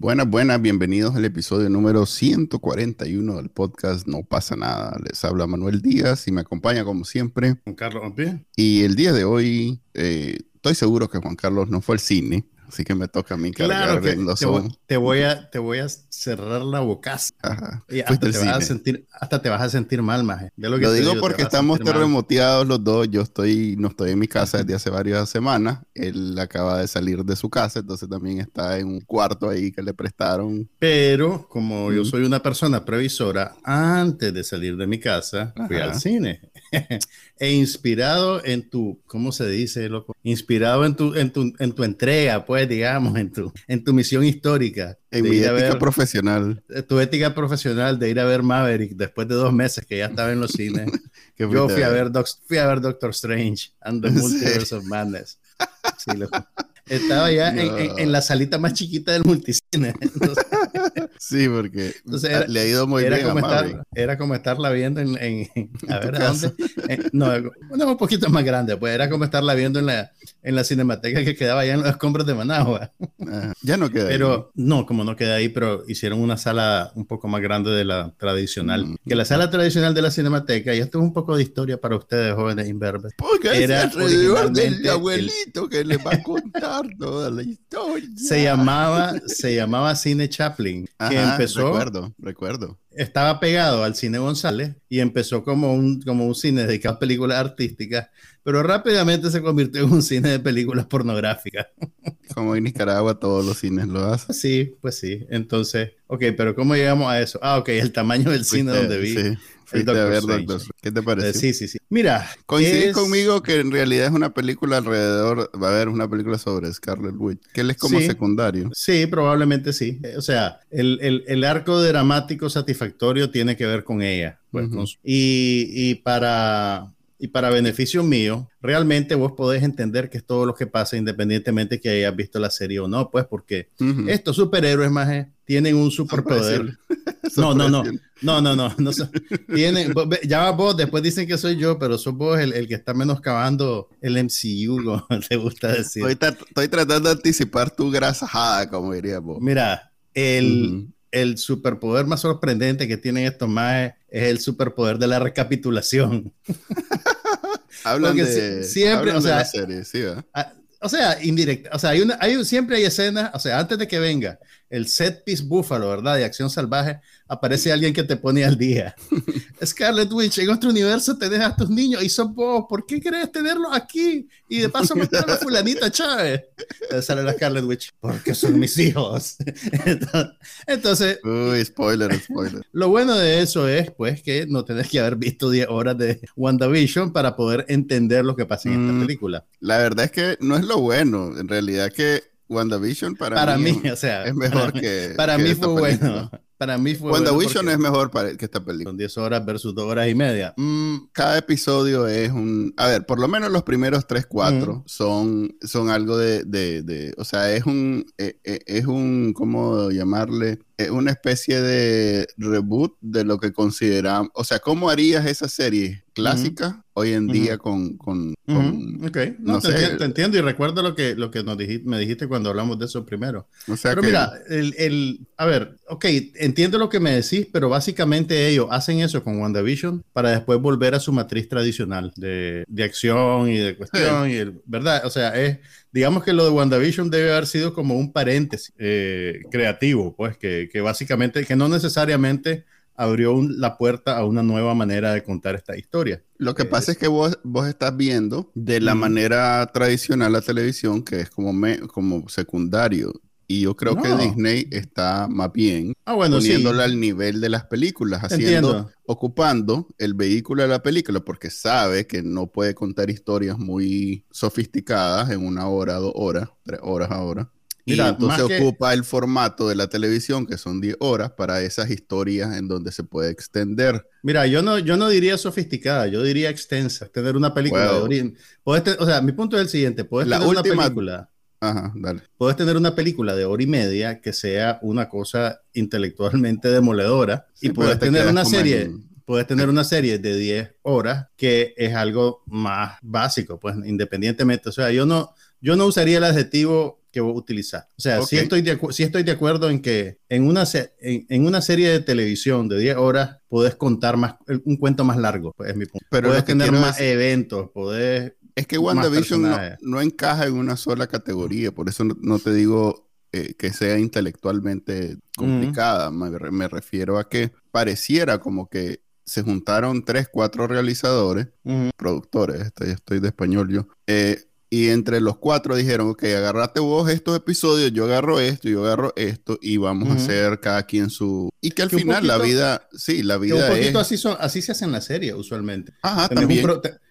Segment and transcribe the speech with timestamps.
[0.00, 4.96] Buenas, buenas, bienvenidos al episodio número 141 del podcast No pasa nada.
[5.04, 8.44] Les habla Manuel Díaz y me acompaña como siempre Juan Carlos Ampie.
[8.54, 12.46] Y el día de hoy eh, estoy seguro que Juan Carlos no fue al cine,
[12.68, 15.78] Así que me toca a mí claro que te, voy, te, voy a, te voy
[15.78, 17.16] a cerrar la boca.
[17.88, 20.50] Y hasta te, vas a sentir, hasta te vas a sentir mal, maje.
[20.56, 23.08] lo, lo digo, porque estamos terremoteados los dos.
[23.10, 25.80] Yo estoy, no estoy en mi casa desde hace varias semanas.
[25.94, 29.82] Él acaba de salir de su casa, entonces también está en un cuarto ahí que
[29.82, 30.68] le prestaron.
[30.78, 35.98] Pero como yo soy una persona previsora, antes de salir de mi casa, fui al
[35.98, 36.42] cine.
[37.38, 40.16] e inspirado en tu, ¿cómo se dice, loco?
[40.22, 44.24] Inspirado en tu, en tu, en tu entrega, pues, digamos, en tu, en tu misión
[44.24, 44.98] histórica.
[45.10, 46.62] En mi ética profesional.
[46.68, 50.06] Eh, tu ética profesional de ir a ver Maverick después de dos meses que ya
[50.06, 50.90] estaba en los cines.
[51.38, 52.10] Yo fui a, ver
[52.46, 55.38] fui a ver Doctor Strange and the Multiverse of Madness.
[55.96, 56.44] Sí, loco.
[56.88, 59.94] Estaba ya en, la salita más chiquita del multicine.
[61.18, 61.94] sí, porque
[62.48, 63.28] le ha ido muy era bien.
[63.28, 65.48] Como estar, era como estarla viendo en.
[65.88, 66.52] a ver, dónde?
[67.12, 71.24] no, un poquito más grande, pues era como estarla viendo en la, en la cinemateca
[71.24, 72.92] que quedaba allá en los escombros de Managua.
[73.26, 77.06] Ah, ya no queda Pero no, como no queda ahí, pero hicieron una sala un
[77.06, 78.86] poco más grande de la tradicional.
[78.86, 78.96] Mm.
[79.06, 81.96] Que la sala tradicional de la cinemateca, y esto es un poco de historia para
[81.96, 83.14] ustedes, jóvenes imberbes.
[83.16, 88.08] Porque era alrededor del abuelito que les va a contar toda la historia.
[88.16, 91.66] Se llamaba, se llamaba Cine Chaplin, que empezó.
[91.66, 92.78] Recuerdo, recuerdo.
[92.90, 97.38] Estaba pegado al cine González y empezó como un, como un cine dedicado a películas
[97.38, 98.08] artísticas,
[98.42, 101.66] pero rápidamente se convirtió en un cine de películas pornográficas.
[102.34, 104.34] Como en Nicaragua todos los cines lo hacen.
[104.34, 105.26] Sí, pues sí.
[105.30, 107.38] Entonces, ok, pero ¿cómo llegamos a eso?
[107.42, 109.14] Ah, ok, el tamaño del cine donde vi.
[109.14, 109.38] Sí.
[109.70, 111.38] ¿Qué te parece?
[111.38, 111.78] sí, sí, sí.
[111.88, 112.28] Mira.
[112.46, 116.72] Coincides conmigo que en realidad es una película alrededor, va a haber una película sobre
[116.72, 118.70] Scarlet Witch, que él es como secundario.
[118.72, 120.00] Sí, probablemente sí.
[120.16, 124.40] O sea, el, el, el, arco dramático satisfactorio tiene que ver con ella.
[124.50, 130.46] Pues, y, y para y para beneficio mío, realmente vos podés entender que es todo
[130.46, 133.68] lo que pasa independientemente que hayas visto la serie o no, pues porque
[134.06, 136.78] estos superhéroes más tienen un superpoder.
[137.36, 137.82] No, no, no,
[138.22, 138.90] no, no, no, no,
[139.54, 139.92] tienen,
[140.26, 143.88] ya vos, después dicen que soy yo, pero sos vos el, el que está menoscabando
[144.00, 146.04] el MCU, como te gusta decir.
[146.06, 149.40] Estoy, tratando de anticipar tu grasajada, como diríamos.
[149.40, 155.18] Mira, el, el superpoder más sorprendente que tienen estos más es el superpoder de la
[155.18, 156.32] recapitulación.
[157.84, 160.02] hablan de, siempre, o sea, la serie, sí,
[160.80, 163.88] o sea, indirecta, o sea, hay una, hay, siempre hay escenas, o sea, antes de
[163.88, 164.38] que venga
[164.70, 166.16] el set piece búfalo, ¿verdad?
[166.16, 168.94] De acción salvaje, aparece alguien que te pone al día.
[169.64, 173.30] Scarlet Witch, en otro universo tenés a tus niños y son vos, ¿por qué querés
[173.32, 174.28] tenerlos aquí?
[174.48, 176.44] Y de paso matar a la fulanita Chávez.
[177.02, 179.36] Sale la Scarlet Witch, porque son mis hijos.
[180.66, 182.66] Entonces, Uy, spoiler, spoiler.
[182.72, 186.20] Lo bueno de eso es, pues, que no tenés que haber visto 10 horas de
[186.36, 189.46] WandaVision para poder entender lo que pasa en esta mm, película.
[189.60, 193.80] La verdad es que no es lo bueno, en realidad que WandaVision para, para mí,
[193.92, 195.14] o sea, es mejor que.
[195.16, 196.30] Para mí fue bueno.
[196.56, 197.12] Para mí fue.
[197.12, 198.90] WandaVision es mejor para, que esta película.
[198.90, 200.54] Son 10 horas versus 2 horas y media.
[200.56, 202.74] Mm, cada episodio es un.
[202.76, 207.14] A ver, por lo menos los primeros 3, 4 son, son algo de, de, de,
[207.16, 208.04] O sea, es un.
[208.18, 209.32] Eh, eh, es un.
[209.34, 210.58] ¿Cómo llamarle?
[210.78, 214.30] Es una especie de reboot de lo que consideramos.
[214.34, 220.04] O sea, ¿cómo harías esa serie clásica hoy en día con, con, Ok, no, te,
[220.04, 223.06] entiendo y recuerdo lo que, lo que nos dijiste, me dijiste cuando hablamos de eso
[223.06, 223.46] primero.
[223.68, 227.68] O sea pero mira, el, el, a ver, ok, entiendo lo que me decís, pero
[227.68, 232.84] básicamente ellos hacen eso con WandaVision para después volver a su matriz tradicional de, de
[232.84, 235.02] acción y de cuestión, y el, ¿verdad?
[235.04, 235.58] O sea, es,
[235.92, 240.68] digamos que lo de WandaVision debe haber sido como un paréntesis eh, creativo, pues, que,
[240.72, 242.64] que básicamente, que no necesariamente
[242.98, 246.20] abrió la puerta a una nueva manera de contar esta historia.
[246.36, 251.04] Lo que pasa es que vos, vos estás viendo de la manera tradicional la televisión,
[251.04, 251.52] que es como,
[251.86, 253.12] como secundario.
[253.50, 257.64] Y yo creo que Disney está más bien ah, bueno, poniéndola al nivel de las
[257.64, 263.58] películas, haciendo, ocupando el vehículo de la película, porque sabe que no puede contar historias
[263.58, 267.50] muy sofisticadas en una hora, dos horas, tres horas ahora
[267.94, 272.56] y entonces ocupa el formato de la televisión, que son 10 horas, para esas historias
[272.56, 274.06] en donde se puede extender.
[274.22, 277.08] Mira, yo no, yo no diría sofisticada, yo diría extensa.
[277.08, 278.36] Tener una película de origen.
[278.64, 280.74] O sea, mi punto es el siguiente: puedes la tener última...
[280.74, 281.30] una película.
[281.60, 282.22] Ajá, dale.
[282.36, 287.70] Puedes tener una película de hora y media que sea una cosa intelectualmente demoledora y
[287.70, 288.90] puedes tener una serie
[289.28, 294.70] puedes tener una serie de 10 horas que es algo más básico, pues independientemente.
[294.70, 297.86] O sea, yo no, yo no usaría el adjetivo que voy a utilizar.
[297.98, 300.64] O sea, sí, estoy de estoy de acuerdo en que en una,
[301.00, 305.52] en, una serie de televisión de 10 horas puedes contar más, un cuento más largo,
[305.54, 306.06] pues es mi punto.
[306.10, 308.32] Pero puedes tener más eventos, puedes...
[308.58, 313.08] Es que WandaVision no, no, encaja en una sola categoría, por eso no, te digo
[313.30, 316.10] eh, que sea intelectualmente complicada.
[316.10, 321.46] me, refiero a que pareciera como que se juntaron tres, cuatro realizadores,
[321.96, 327.08] productores, estoy, estoy de español yo, eh, y entre los cuatro dijeron, ok, agarrate vos
[327.08, 331.48] estos episodios, yo agarro esto, yo agarro esto, y vamos a hacer cada quien su...
[331.60, 334.72] Y que al final la vida, sí, la vida un poquito así, son, así se
[334.72, 335.92] hace en la serie usualmente.
[336.02, 336.66] Ajá, también.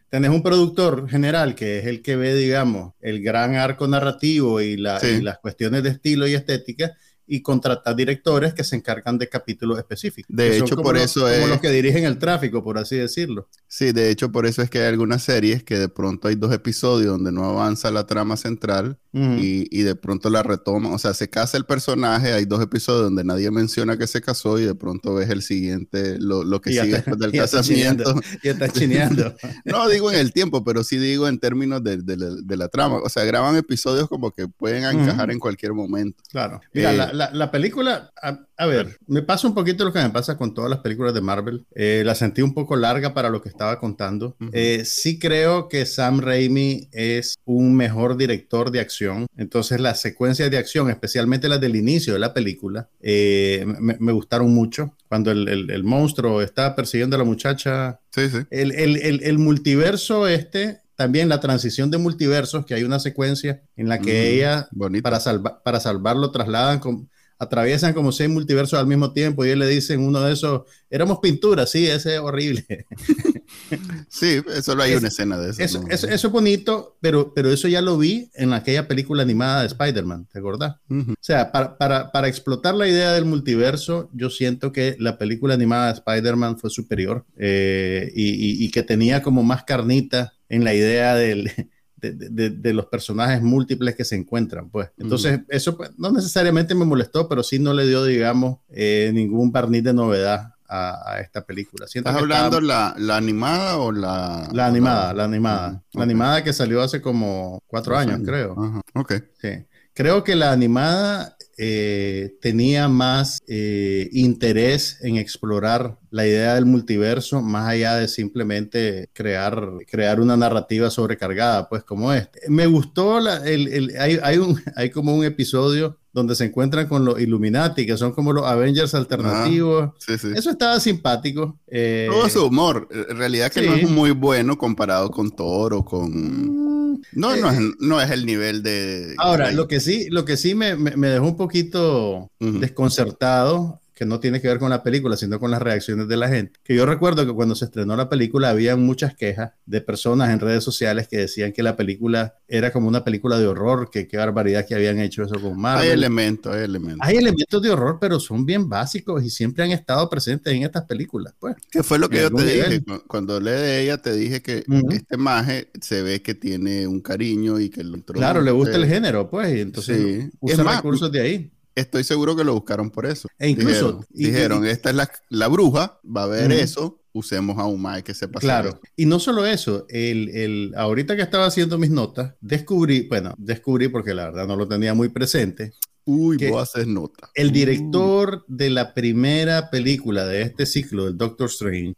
[0.09, 4.77] Tenés un productor general que es el que ve, digamos, el gran arco narrativo y,
[4.77, 6.95] la, y las cuestiones de estilo y estética,
[7.27, 10.33] y contratar directores que se encargan de capítulos específicos.
[10.33, 11.39] De hecho, por eso es...
[11.39, 13.49] Como los que dirigen el tráfico, por así decirlo.
[13.67, 16.53] Sí, de hecho, por eso es que hay algunas series que de pronto hay dos
[16.53, 20.93] episodios donde no avanza la trama central y, y, de pronto la retoma.
[20.93, 24.59] O sea, se casa el personaje, hay dos episodios donde nadie menciona que se casó
[24.59, 28.15] y de pronto ves el siguiente, lo, lo que sigue después del casamiento.
[28.43, 29.35] Y está chineando.
[29.65, 32.97] no digo en el tiempo, pero sí digo en términos de, de, de, la trama.
[32.97, 36.23] O sea, graban episodios como que pueden encajar en cualquier momento.
[36.29, 36.61] Claro.
[36.73, 40.09] Mira, eh, la, la, la, película, a, ver, me pasa un poquito lo que me
[40.09, 41.65] pasa con todas las películas de Marvel.
[41.75, 44.35] Eh, la sentí un poco larga para lo que estaba contando.
[44.51, 49.27] Eh, sí creo que Sam Raimi es un mejor director de acción.
[49.37, 54.51] Entonces las secuencias de acción, especialmente las del inicio de la película, eh, me, gustaron
[54.53, 54.95] mucho.
[55.07, 57.99] Cuando el, el, monstruo está persiguiendo a la muchacha.
[58.09, 58.39] Sí, sí.
[58.49, 63.99] El, el multiverso este también la transición de multiversos, que hay una secuencia en la
[63.99, 64.67] que ella,
[65.03, 65.19] para,
[65.63, 67.07] para salvarlo, trasladan con,
[67.39, 71.19] atraviesan como seis multiversos al mismo tiempo y él le dicen uno de esos, éramos
[71.19, 72.65] pintura, sí, ese es horrible.
[74.09, 75.83] sí, solo hay una escena de eso.
[75.89, 80.27] Eso, es bonito, pero, pero eso ya lo vi en aquella película animada de Spider-Man,
[80.31, 80.75] ¿te acordás?
[80.89, 85.53] O sea, para, para, para, explotar la idea del multiverso, yo siento que la película
[85.53, 90.73] animada de Spider-Man fue superior eh, y, y que tenía como más carnita en la
[90.73, 91.51] idea del
[91.97, 94.89] de, los personajes múltiples que se encuentran, pues.
[94.97, 99.51] Entonces, eso pues, no necesariamente me molestó, pero sí no le dio, digamos, eh, ningún
[99.51, 101.85] barniz de novedad a, esta película.
[101.85, 104.47] ¿Estás hablando la, la, animada o la...?
[104.51, 105.83] La animada, la animada.
[105.93, 108.83] La animada que salió hace como cuatro años, creo.
[108.93, 109.13] Ok.
[109.41, 109.65] Sí.
[109.97, 117.41] Creo que la animada eh, tenía más eh, interés en explorar la idea del multiverso
[117.41, 122.41] más allá de simplemente crear, crear una narrativa sobrecargada, pues como este.
[122.47, 127.19] Me gustó, el, hay, hay, un, hay como un episodio donde se encuentran con los
[127.19, 129.93] Illuminati, que son como los Avengers alternativos.
[130.07, 131.57] Eso estaba simpático.
[131.65, 135.83] Eh, Todo su humor, en realidad que no es muy bueno comparado con Thor o
[135.83, 136.76] con...
[137.13, 139.15] No, no, es, no es el nivel de...
[139.17, 144.19] Ahora, lo que sí, lo que sí me, me, dejó un poquito desconcertado que no
[144.19, 146.59] tiene que ver con la película, sino con las reacciones de la gente.
[146.63, 150.39] Que yo recuerdo que cuando se estrenó la película había muchas quejas de personas en
[150.39, 154.17] redes sociales que decían que la película era como una película de horror, que qué
[154.17, 155.87] barbaridad que habían hecho eso con Marvel.
[155.87, 156.99] Hay elementos, hay elementos.
[157.01, 160.85] Hay elementos de horror, pero son bien básicos y siempre han estado presentes en estas
[160.85, 161.33] películas.
[161.39, 161.55] Pues.
[161.71, 165.17] Que fue lo que yo te dije, cuando leí de ella te dije que este
[165.17, 168.13] maje se ve que tiene un cariño y que el otro...
[168.13, 172.43] Claro, le gusta el género, pues, y entonces usa recursos de ahí estoy seguro que
[172.43, 173.29] lo buscaron por eso.
[173.37, 177.81] E incluso dijeron, esta es la, la, bruja, va a ver eso, usemos a un
[177.81, 181.91] mae que sepa Claro, y no solo eso, el, el, ahorita que estaba haciendo mis
[181.91, 185.73] notas, descubrí, bueno, descubrí porque la verdad no lo tenía muy presente.
[186.05, 187.29] Uy, vos haces nota.
[187.35, 191.95] El director de la primera película de este ciclo, del Doctor Strange,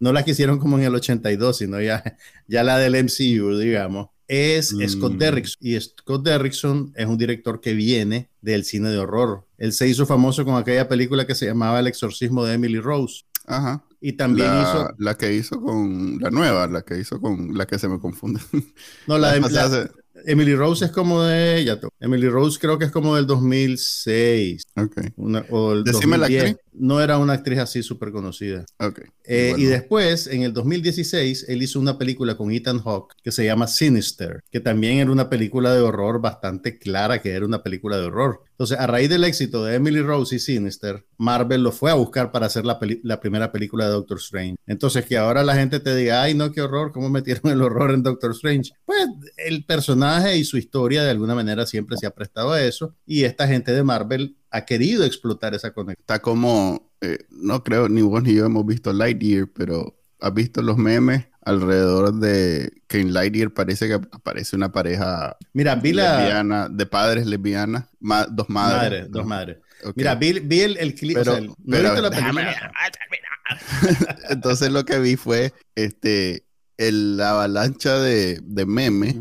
[0.00, 2.02] no, la que hicieron como en el 82, sino ya,
[2.48, 5.18] ya la del MCU, digamos es Scott mm.
[5.18, 5.58] Derrickson.
[5.60, 9.46] Y Scott Derrickson es un director que viene del cine de horror.
[9.58, 13.24] Él se hizo famoso con aquella película que se llamaba El exorcismo de Emily Rose.
[13.46, 13.84] Ajá.
[14.00, 14.90] Y también hizo.
[14.98, 16.18] La que hizo con.
[16.20, 17.56] La nueva, la que hizo con.
[17.56, 18.40] La que se me confunde.
[19.06, 19.90] No, la, de,
[20.26, 21.64] Emily Rose es como de.
[21.64, 24.62] Ya Emily Rose creo que es como del 2006.
[24.76, 24.96] Ok.
[25.50, 26.56] o el Decime la actriz.
[26.74, 28.64] No era una actriz así súper conocida.
[28.78, 29.00] Ok.
[29.24, 33.44] Eh, y después, en el 2016, él hizo una película con Ethan Hawke que se
[33.44, 37.96] llama Sinister, que también era una película de horror bastante clara que era una película
[37.96, 38.42] de horror.
[38.50, 42.30] Entonces, a raíz del éxito de Emily Rose y Sinister, Marvel lo fue a buscar
[42.30, 44.56] para hacer la, la primera película de Doctor Strange.
[44.66, 47.92] Entonces, que ahora la gente te diga, ay, no, qué horror, ¿cómo metieron el horror
[47.92, 48.72] en Doctor Strange?
[48.84, 52.94] Pues el personaje y su historia de alguna manera siempre se ha prestado a eso
[53.06, 56.00] y esta gente de Marvel ha querido explotar esa conexión.
[56.00, 60.62] Está como, eh, no creo, ni vos ni yo hemos visto Lightyear, pero ¿has visto
[60.62, 66.68] los memes alrededor de que en Lightyear parece que aparece una pareja Mira, vi lesbiana,
[66.68, 67.86] de padres lesbianas,
[68.30, 69.10] dos madres.
[69.10, 69.58] dos madres.
[69.96, 71.18] Mira, vi, el, clip,
[74.30, 76.46] Entonces lo que vi fue este
[76.78, 79.16] el, la avalancha de, de memes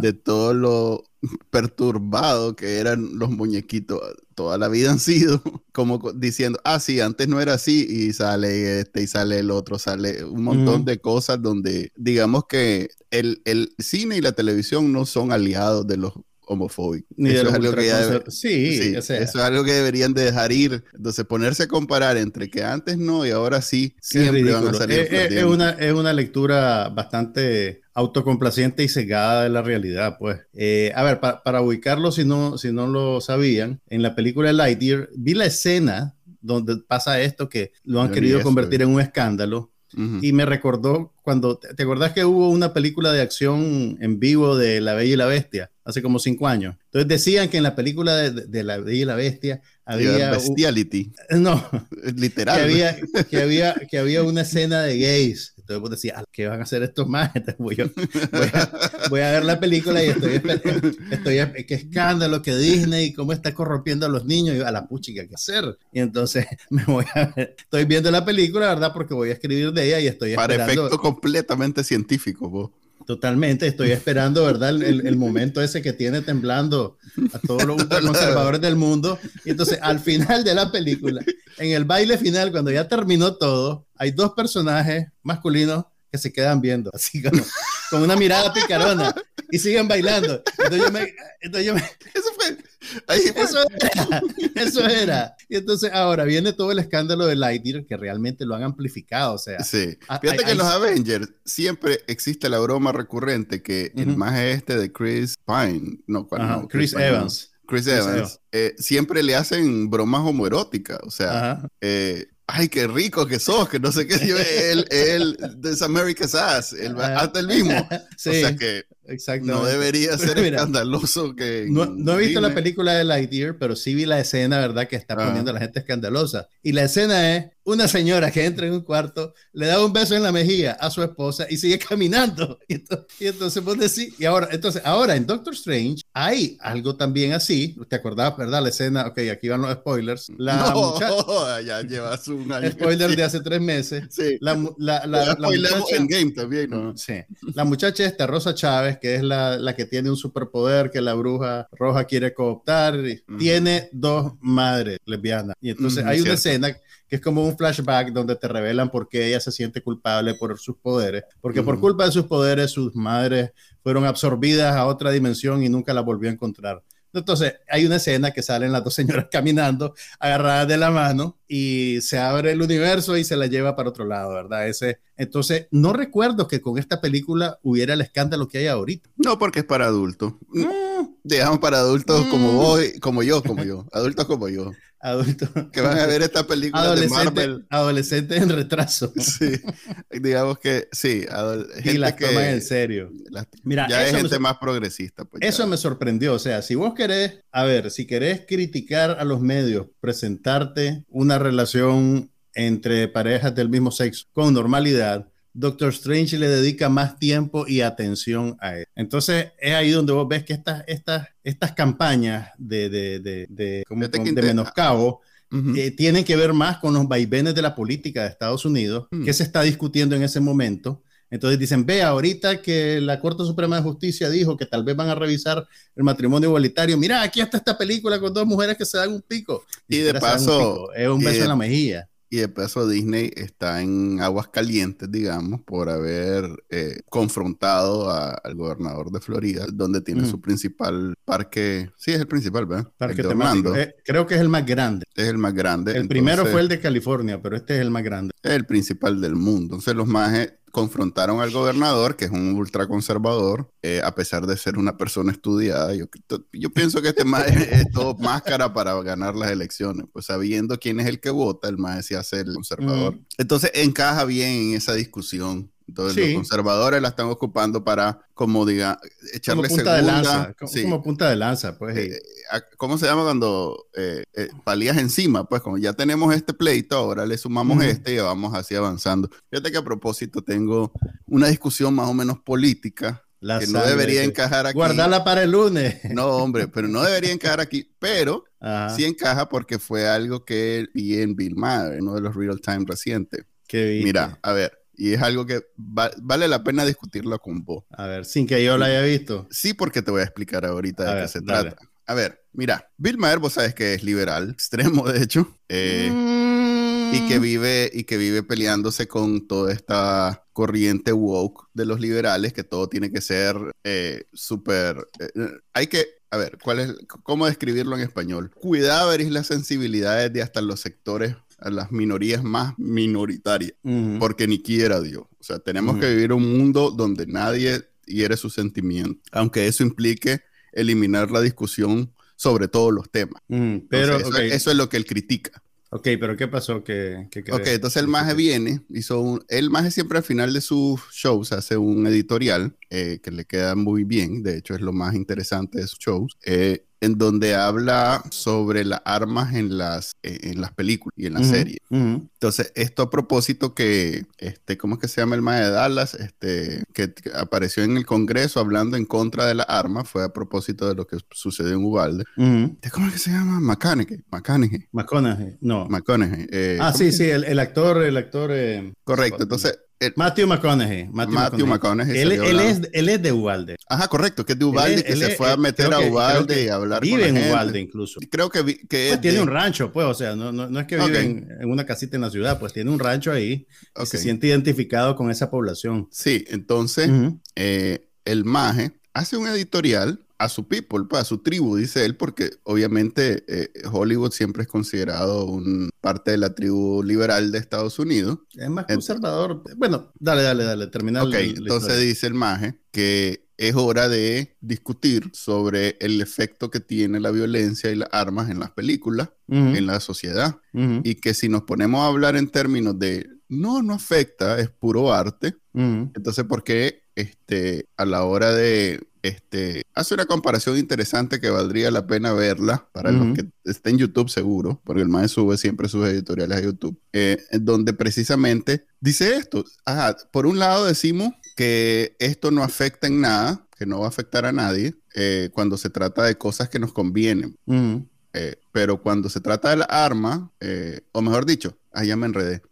[0.00, 1.04] de todo lo
[1.50, 4.00] perturbado que eran los muñequitos
[4.34, 8.80] toda la vida han sido como diciendo ah sí antes no era así y sale
[8.80, 13.74] este y sale el otro sale un montón de cosas donde digamos que el, el,
[13.78, 16.14] cine y la televisión no son aliados de los
[16.52, 17.06] homofóbico.
[17.18, 20.84] eso, es algo que sí, eso es algo que deberían de dejar ir.
[20.94, 25.00] Entonces, ponerse a comparar entre que antes no y ahora sí, siempre van a salir.
[25.10, 30.40] Es, una, es una lectura bastante autocomplaciente y cegada de la realidad, pues.
[30.54, 35.10] Eh, a ver, para ubicarlo, si no, si no lo sabían, en la película Lightyear
[35.14, 39.70] vi la escena donde pasa esto que lo han querido convertir en un escándalo.
[39.94, 44.80] Y me recordó cuando, ¿te acordás que hubo una película de acción en vivo de
[44.80, 45.70] La Bella y la Bestia?
[45.84, 46.76] hace como cinco años.
[46.86, 50.30] Entonces decían que en la película de, La Bella y la Bestia había...
[50.30, 51.12] Bestiality.
[51.38, 51.68] No.
[52.16, 52.56] Literal.
[52.56, 52.96] Que había,
[53.28, 55.51] que, había, que había una escena de gays.
[55.62, 57.30] Entonces vos decías, ¿qué van a hacer estos más?
[57.58, 57.76] voy,
[59.10, 60.42] voy, a, ver la película y estoy,
[61.10, 64.56] estoy, qué escándalo que Disney, cómo está corrompiendo a los niños.
[64.56, 65.78] Y a la puchica, ¿qué hacer?
[65.92, 68.92] Y entonces me voy a estoy viendo la película, ¿verdad?
[68.92, 72.70] Porque voy a escribir de ella y estoy Para efecto completamente científico, vos.
[73.06, 74.70] Totalmente, estoy esperando, ¿verdad?
[74.70, 76.98] El, momento ese que tiene temblando
[77.32, 79.18] a todos los conservadores del mundo.
[79.44, 81.22] Y entonces, al final de la película,
[81.58, 86.60] en el baile final, cuando ya terminó todo, hay dos personajes masculinos que se quedan
[86.60, 87.42] viendo, así como
[87.90, 89.14] con una mirada picarona
[89.50, 90.42] y siguen bailando.
[90.58, 92.56] Entonces yo me, entonces yo me, eso fue,
[93.08, 94.22] eso era,
[94.54, 95.36] eso era.
[95.48, 99.38] Y entonces ahora viene todo el escándalo de Lightyear que realmente lo han amplificado, o
[99.38, 99.62] sea.
[99.62, 99.98] Sí.
[100.20, 104.92] Fíjate que en los Avengers siempre existe la broma recurrente que el más este de
[104.92, 107.52] Chris Pine, no, no Chris, Evans.
[107.66, 113.38] Chris, Evans, eh, siempre le hacen bromas homoeróticas, o sea, eh, ay, qué rico que
[113.38, 114.14] sos, que no sé qué,
[114.72, 117.88] él, él, This America's Ass, él, hasta el mismo.
[118.16, 118.84] Sí, o sea que
[119.42, 121.66] no debería ser escandaloso que...
[121.68, 124.88] No, no, he visto la película de Lightyear, pero sí vi la escena, ¿verdad?
[124.88, 126.48] Que está poniendo a la gente escandalosa.
[126.62, 130.14] Y la escena es una señora que entra en un cuarto, le da un beso
[130.14, 132.58] en la mejilla a su esposa y sigue caminando.
[132.68, 137.76] Y entonces, vos decís, y ahora, entonces, ahora en Doctor Strange hay algo también así.
[137.88, 138.62] ¿Te acordás, verdad?
[138.62, 140.30] La escena, ok, aquí van los spoilers.
[140.38, 140.98] La no,
[141.60, 142.70] ya llevas un año.
[142.70, 144.04] Spoiler de hace tres meses.
[144.10, 144.36] Sí.
[144.40, 146.96] La, la, la, la muchacha, en game también, ¿no?
[146.96, 147.14] Sí.
[147.54, 151.14] La muchacha esta, Rosa Chávez, que es la, la que tiene un superpoder que la
[151.14, 152.98] bruja roja quiere cooptar,
[153.38, 155.56] tiene dos madres lesbianas.
[155.60, 156.76] Y entonces hay una escena
[157.12, 160.58] que es como un flashback donde te revelan por qué ella se siente culpable por
[160.58, 163.50] sus poderes, porque por culpa de sus poderes sus madres
[163.82, 166.82] fueron absorbidas a otra dimensión y nunca la volvió a encontrar.
[167.12, 172.00] Entonces, hay una escena que salen las dos señoras caminando, agarradas de la mano, y
[172.00, 174.68] se abre el universo y se la lleva para otro lado, ¿verdad?
[174.68, 179.10] Ese, entonces, no recuerdo que con esta película hubiera el escándalo que hay ahorita.
[179.16, 180.32] No, porque es para adultos.
[180.48, 181.08] Mm.
[181.22, 182.56] Digamos para adultos como mm.
[182.56, 185.50] vos, como yo, como yo, adultos como yo adultos.
[185.72, 187.66] Que van a ver esta película de Marvel.
[187.68, 189.12] Adolescentes en retraso.
[189.22, 189.60] Sí,
[190.20, 191.24] digamos que sí.
[191.84, 193.10] y las que, toman en serio.
[193.64, 195.24] Mira, ya es gente más progresista.
[195.24, 196.34] Pues eso me sorprendió.
[196.34, 201.38] O sea, si vos querés, a ver, si querés criticar a los medios, presentarte una
[201.42, 207.82] relación entre parejas del mismo sexo con normalidad, Doctor Strange le dedica más tiempo y
[207.82, 208.86] atención a él.
[208.94, 213.84] Entonces es ahí donde vos ves que estas, estas, estas campañas de, de, de, de,
[213.88, 215.20] de menoscabo
[215.76, 219.24] eh, tienen que ver más con los vaivenes de la política de Estados Unidos, mm.
[219.24, 221.02] que se está discutiendo en ese momento.
[221.32, 225.08] Entonces dicen, ve, ahorita que la Corte Suprema de Justicia dijo que tal vez van
[225.08, 228.98] a revisar el matrimonio igualitario, mira, aquí está esta película con dos mujeres que se
[228.98, 229.64] dan un pico.
[229.88, 234.20] Y, de paso, es un beso en la mejilla Y de paso Disney está en
[234.20, 241.14] aguas calientes, digamos, por haber eh, confrontado al gobernador de Florida, donde tiene su principal
[241.24, 241.92] parque.
[241.96, 242.92] Sí, es el principal, ¿verdad?
[242.98, 243.74] Parque temático.
[243.74, 245.06] Eh, creo que es el más grande.
[245.14, 245.96] Es el más grande.
[245.96, 248.34] El primero fue el de California, pero este es el más grande.
[248.42, 249.76] Es el principal del mundo.
[249.76, 250.34] Entonces los más
[250.72, 255.94] confrontaron al gobernador, que es un ultraconservador, eh, a pesar de ser una persona estudiada.
[255.94, 256.06] Yo,
[256.52, 260.98] yo pienso que este más es, todo máscara para ganar las elecciones, pues sabiendo quién
[260.98, 263.16] es el que vota, el más se hace el conservador.
[263.16, 263.24] Mm.
[263.38, 265.70] Entonces encaja bien en esa discusión.
[265.92, 268.98] Entonces los conservadores la están ocupando para, como diga,
[269.34, 271.96] echarle como punta de lanza, como, punta de lanza, pues.
[271.98, 272.22] Eh,
[272.78, 275.46] ¿Cómo se llama cuando eh, eh, palías encima?
[275.46, 279.28] Pues como ya tenemos este pleito, ahora le sumamos este y vamos así avanzando.
[279.50, 280.92] Fíjate que a propósito tengo
[281.26, 283.22] una discusión más o menos política
[283.60, 284.74] que no debería encajar aquí.
[284.74, 286.00] Guardarla para el lunes.
[286.12, 287.94] No, hombre, pero no debería encajar aquí.
[287.98, 288.44] Pero
[288.96, 292.84] sí encaja porque fue algo que vi en Bill Maher, uno de los real time
[292.86, 293.44] recientes.
[293.72, 297.84] Mira, a ver, y es algo que vale la pena discutirlo con vos.
[297.90, 299.46] A ver, sin que yo lo haya visto.
[299.50, 301.76] Sí, porque te voy a explicar ahorita de qué se trata.
[302.06, 306.10] A ver, mira, Bill Maher, vos sabes que es liberal, extremo de hecho, eh,
[307.12, 307.42] y que mm.
[307.42, 312.88] vive y que vive peleándose con toda esta corriente woke de los liberales, que todo
[312.88, 316.94] tiene que ser eh, súper, eh, hay que a ver, ¿cuál es,
[317.24, 318.50] ¿cómo describirlo en español?
[318.54, 323.74] Cuidado, veréis las sensibilidades de hasta los sectores a las minorías más minoritarias,
[324.18, 325.24] porque ni quiera Dios.
[325.38, 330.40] O sea, tenemos que vivir un mundo donde nadie hiere su sentimiento, aunque eso implique
[330.72, 333.42] eliminar la discusión sobre todos los temas.
[333.88, 335.62] pero eso, es lo que él critica.
[335.94, 336.82] Ok, pero ¿qué pasó?
[336.82, 341.02] ¿Qué, ok, entonces el Maje viene, hizo un, el Maje siempre al final de sus
[341.12, 345.14] shows hace un editorial eh, que le queda muy bien, de hecho es lo más
[345.14, 350.60] interesante de sus shows, eh, en donde habla sobre las armas en las, eh, en
[350.60, 351.78] las películas y en la serie.
[351.90, 356.14] Entonces, esto a propósito que, este, ¿cómo es que se llama el mae de Dallas?
[356.14, 360.88] Este, que, apareció en el Congreso hablando en contra de las armas, fue a propósito
[360.88, 362.24] de lo que sucedió en Ubalde.
[362.36, 363.58] ¿Cómo es que se llama?
[363.58, 364.22] McConaughey.
[364.30, 364.86] McConaughey.
[364.92, 365.88] McConaughey, no.
[365.88, 366.46] McConaughey.
[366.52, 368.50] Eh, ah, sí, sí, el, actor, el actor...
[368.52, 369.76] Eh, Correcto, entonces
[370.16, 371.08] Matthew McConaughey.
[371.12, 372.18] Matthew, McConaughey.
[372.18, 373.76] él, es, él, es, de Ubalde.
[373.88, 376.74] Ajá, correcto, que es de Ubalde, que se fue a meter a Ubalde y a
[376.76, 378.20] hablar vive con Vive en Ubalde incluso.
[378.30, 380.96] Creo que, que pues tiene un rancho, pues, o sea, no, no, no es que
[380.96, 383.66] vive en, una casita en la ciudad, pues tiene un rancho ahí
[384.00, 386.08] y se siente identificado con esa población.
[386.10, 387.10] Sí, entonces
[387.54, 392.16] eh, el Maje hace un editorial a su people, pues, a su tribu, dice él,
[392.16, 398.00] porque obviamente eh, Hollywood siempre es considerado un parte de la tribu liberal de Estados
[398.00, 398.40] Unidos.
[398.54, 399.62] Es más conservador.
[399.76, 401.28] bueno, dale, dale, dale, terminar.
[401.28, 407.20] Ok, entonces dice el maje que es hora de discutir sobre el efecto que tiene
[407.20, 411.62] la violencia y las armas en las películas, en la sociedad, y que si nos
[411.62, 417.04] ponemos a hablar en términos de no, no afecta, es puro arte, entonces, ¿por qué
[417.14, 422.88] este, a la hora de este, hace una comparación interesante que valdría la pena verla
[422.92, 426.62] para los que estén en YouTube seguro, porque el maestro sube siempre sus editoriales a
[426.62, 429.64] YouTube, eh, donde precisamente dice esto.
[430.32, 434.44] por un lado decimos que esto no afecta en nada, que no va a afectar
[434.44, 437.56] a nadie eh, cuando se trata de cosas que nos convienen.
[438.34, 440.50] Eh, pero cuando se trata de la arma,
[441.12, 442.62] o mejor dicho, allá me enredé.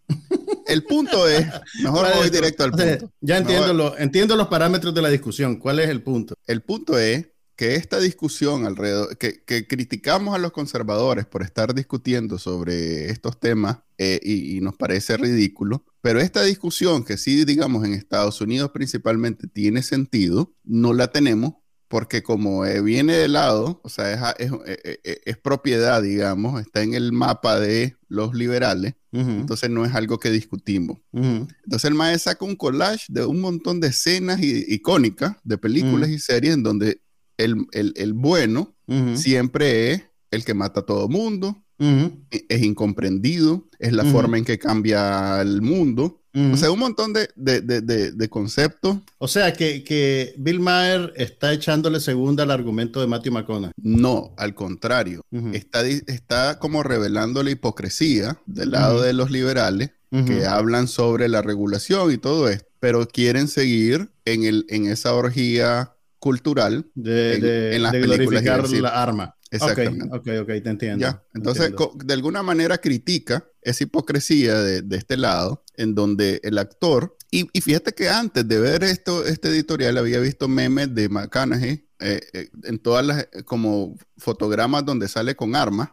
[0.71, 1.47] El punto es,
[1.83, 3.13] mejor voy directo al punto.
[3.21, 5.57] ya entiendo, lo, entiendo los parámetros de la discusión.
[5.57, 6.35] ¿Cuál es el punto?
[6.47, 7.27] El punto es
[7.61, 13.81] que esta discusión alrededor, que, criticamos a los conservadores por estar discutiendo sobre estos temas
[13.99, 19.47] eh, y, nos parece ridículo, pero esta discusión que sí, digamos, en Estados Unidos principalmente
[19.47, 21.57] tiene sentido, no la tenemos
[21.91, 26.85] porque como eh, viene de lado, o sea, es, eh, eh, es, propiedad, digamos, está
[26.85, 31.01] en el mapa de los liberales, entonces no es algo que discutimos.
[31.13, 36.21] Entonces el maestro saca un collage de un montón de escenas icónicas de películas y
[36.21, 37.01] series en donde
[37.37, 38.77] el, el bueno
[39.15, 44.45] siempre es el que mata a todo mundo, e, es incomprendido, es la forma en
[44.45, 46.20] que cambia el mundo.
[46.35, 48.99] O sea, un montón de, de, de, de conceptos.
[49.19, 53.73] O sea, que, que, Bill Maher está echándole segunda al argumento de Matthew McConaughey.
[53.77, 55.23] No, al contrario.
[55.53, 61.41] está, está como revelando la hipocresía del lado de los liberales que hablan sobre la
[61.41, 67.83] regulación y todo esto, pero quieren seguir en, el, en esa orgía cultural de, en,
[67.83, 69.37] las glorificar la arma.
[69.51, 70.05] Exactamente.
[70.15, 71.23] Ok, ok, te entiendo.
[71.35, 71.73] Entonces,
[72.05, 77.49] de alguna manera critica esa hipocresía de, de, este lado, en donde el actor, y,
[77.53, 82.21] y, fíjate que antes de ver esto, este editorial había visto memes de McConaughey eh,
[82.33, 85.91] eh, en todas las, como fotogramas donde sale con armas,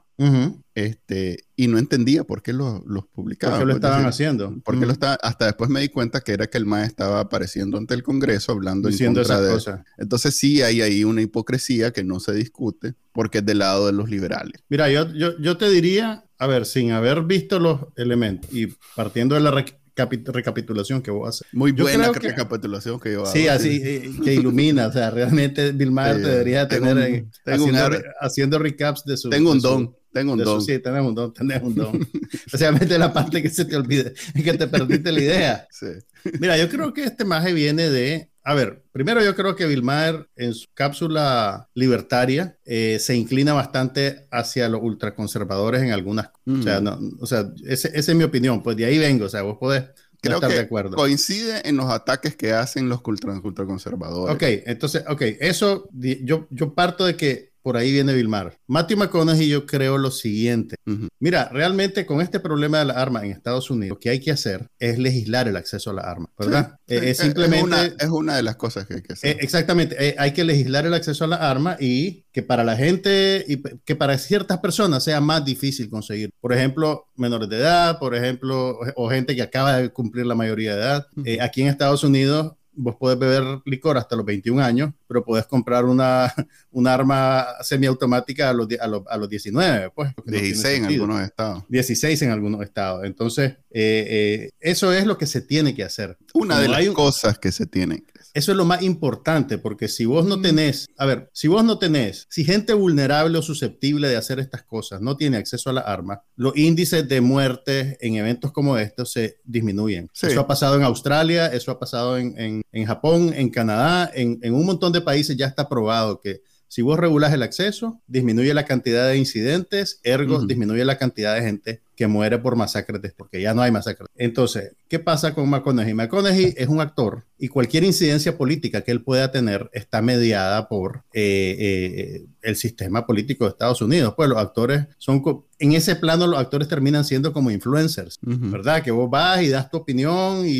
[0.73, 3.59] este, y no entendía por qué los, los publicaban.
[3.59, 4.55] ¿Por qué lo estaban haciendo?
[4.63, 7.77] Porque lo estaba, hasta después me di cuenta que era que el MAE estaba apareciendo
[7.77, 9.53] ante el Congreso hablando Diciendo en contra de...
[9.53, 9.81] Cosas.
[9.97, 13.93] Entonces sí hay ahí una hipocresía que no se discute porque es del lado de
[13.93, 14.63] los liberales.
[14.69, 19.35] Mira, yo, yo, yo te diría, a ver, sin haber visto los elementos y partiendo
[19.35, 21.47] de la recapitulación que vos haces.
[21.53, 23.31] Muy buena recapitulación que yo hago.
[23.31, 24.87] Sí, así eh, que ilumina.
[24.87, 27.27] O sea, realmente Bill Maher te debería tener
[28.19, 29.29] haciendo, recaps de su.
[29.29, 29.95] Tengo un don.
[30.17, 30.61] Tengo un don.
[30.61, 32.07] sí, tenés un don, tenés un don.
[32.45, 35.67] Especialmente la parte que se te olvide, que te perdiste la idea.
[35.77, 35.87] Sí.
[36.39, 39.83] Mira, yo creo que este maje viene de a ver, primero yo creo que Bill
[39.83, 46.61] Maher en su cápsula libertaria eh, se inclina bastante hacia los ultraconservadores en algunas O
[46.63, 49.57] sea, no, o sea esa es mi opinión, pues de ahí vengo, o sea, vos
[49.59, 49.83] podés
[50.21, 50.95] creo estar que de acuerdo.
[50.95, 54.35] coincide en los ataques que hacen los ultraconservadores.
[54.35, 58.57] Ok, entonces, ok, eso yo, yo parto de que por ahí viene Vilmar.
[58.67, 60.77] Matthew McConaughey yo creo lo siguiente.
[61.19, 64.31] Mira, realmente con este problema de la arma en Estados Unidos, lo que hay que
[64.31, 66.79] hacer es legislar el acceso a la arma, ¿verdad?
[66.87, 67.93] Eh, es, simplemente...
[67.99, 69.31] Es una, de las cosas que hay que hacer.
[69.31, 72.77] Eh, exactamente, eh, hay que legislar el acceso a la arma y que para la
[72.77, 76.29] gente y que para ciertas personas sea más difícil conseguir.
[76.39, 80.73] Por ejemplo, menores de edad, por ejemplo, o gente que acaba de cumplir la mayoría
[80.73, 81.07] de edad.
[81.41, 85.85] aquí en Estados Unidos vos podés beber licor hasta los 21 años, pero podés comprar
[85.85, 86.33] una,
[86.71, 90.13] un arma semiautomática a los, a los, a los 19, pues.
[90.25, 91.63] 16 en algunos estados.
[91.67, 93.03] 16 en algunos estados.
[93.03, 96.17] Entonces, eh, eh, eso es lo que se tiene que hacer.
[96.33, 100.25] Una de las cosas que se tienen eso es lo más importante, porque si vos
[100.25, 100.41] no mm.
[100.41, 104.63] tenés, a ver, si vos no tenés, si gente vulnerable o susceptible de hacer estas
[104.63, 109.11] cosas no tiene acceso a la arma, los índices de muerte en eventos como estos
[109.11, 110.09] se disminuyen.
[110.21, 114.65] Eso ha pasado en Australia, eso ha pasado en, Japón, en Canadá, en, en un
[114.65, 119.07] montón de países ya está probado que si vos regulas el acceso, disminuye la cantidad
[119.07, 123.61] de incidentes, ergo, disminuye la cantidad de gente que muere por masacres, porque ya no
[123.61, 124.07] hay masacres.
[124.15, 125.93] Entonces, ¿qué pasa con McConaughey?
[125.93, 131.03] McConaughey es un actor y cualquier incidencia política que él pueda tener está mediada por
[131.13, 134.13] eh, eh, el sistema político de Estados Unidos.
[134.15, 135.23] Pues los actores son,
[135.57, 138.83] en ese plano los actores terminan siendo como influencers, ¿verdad?
[138.83, 140.59] Que vos vas y das tu opinión y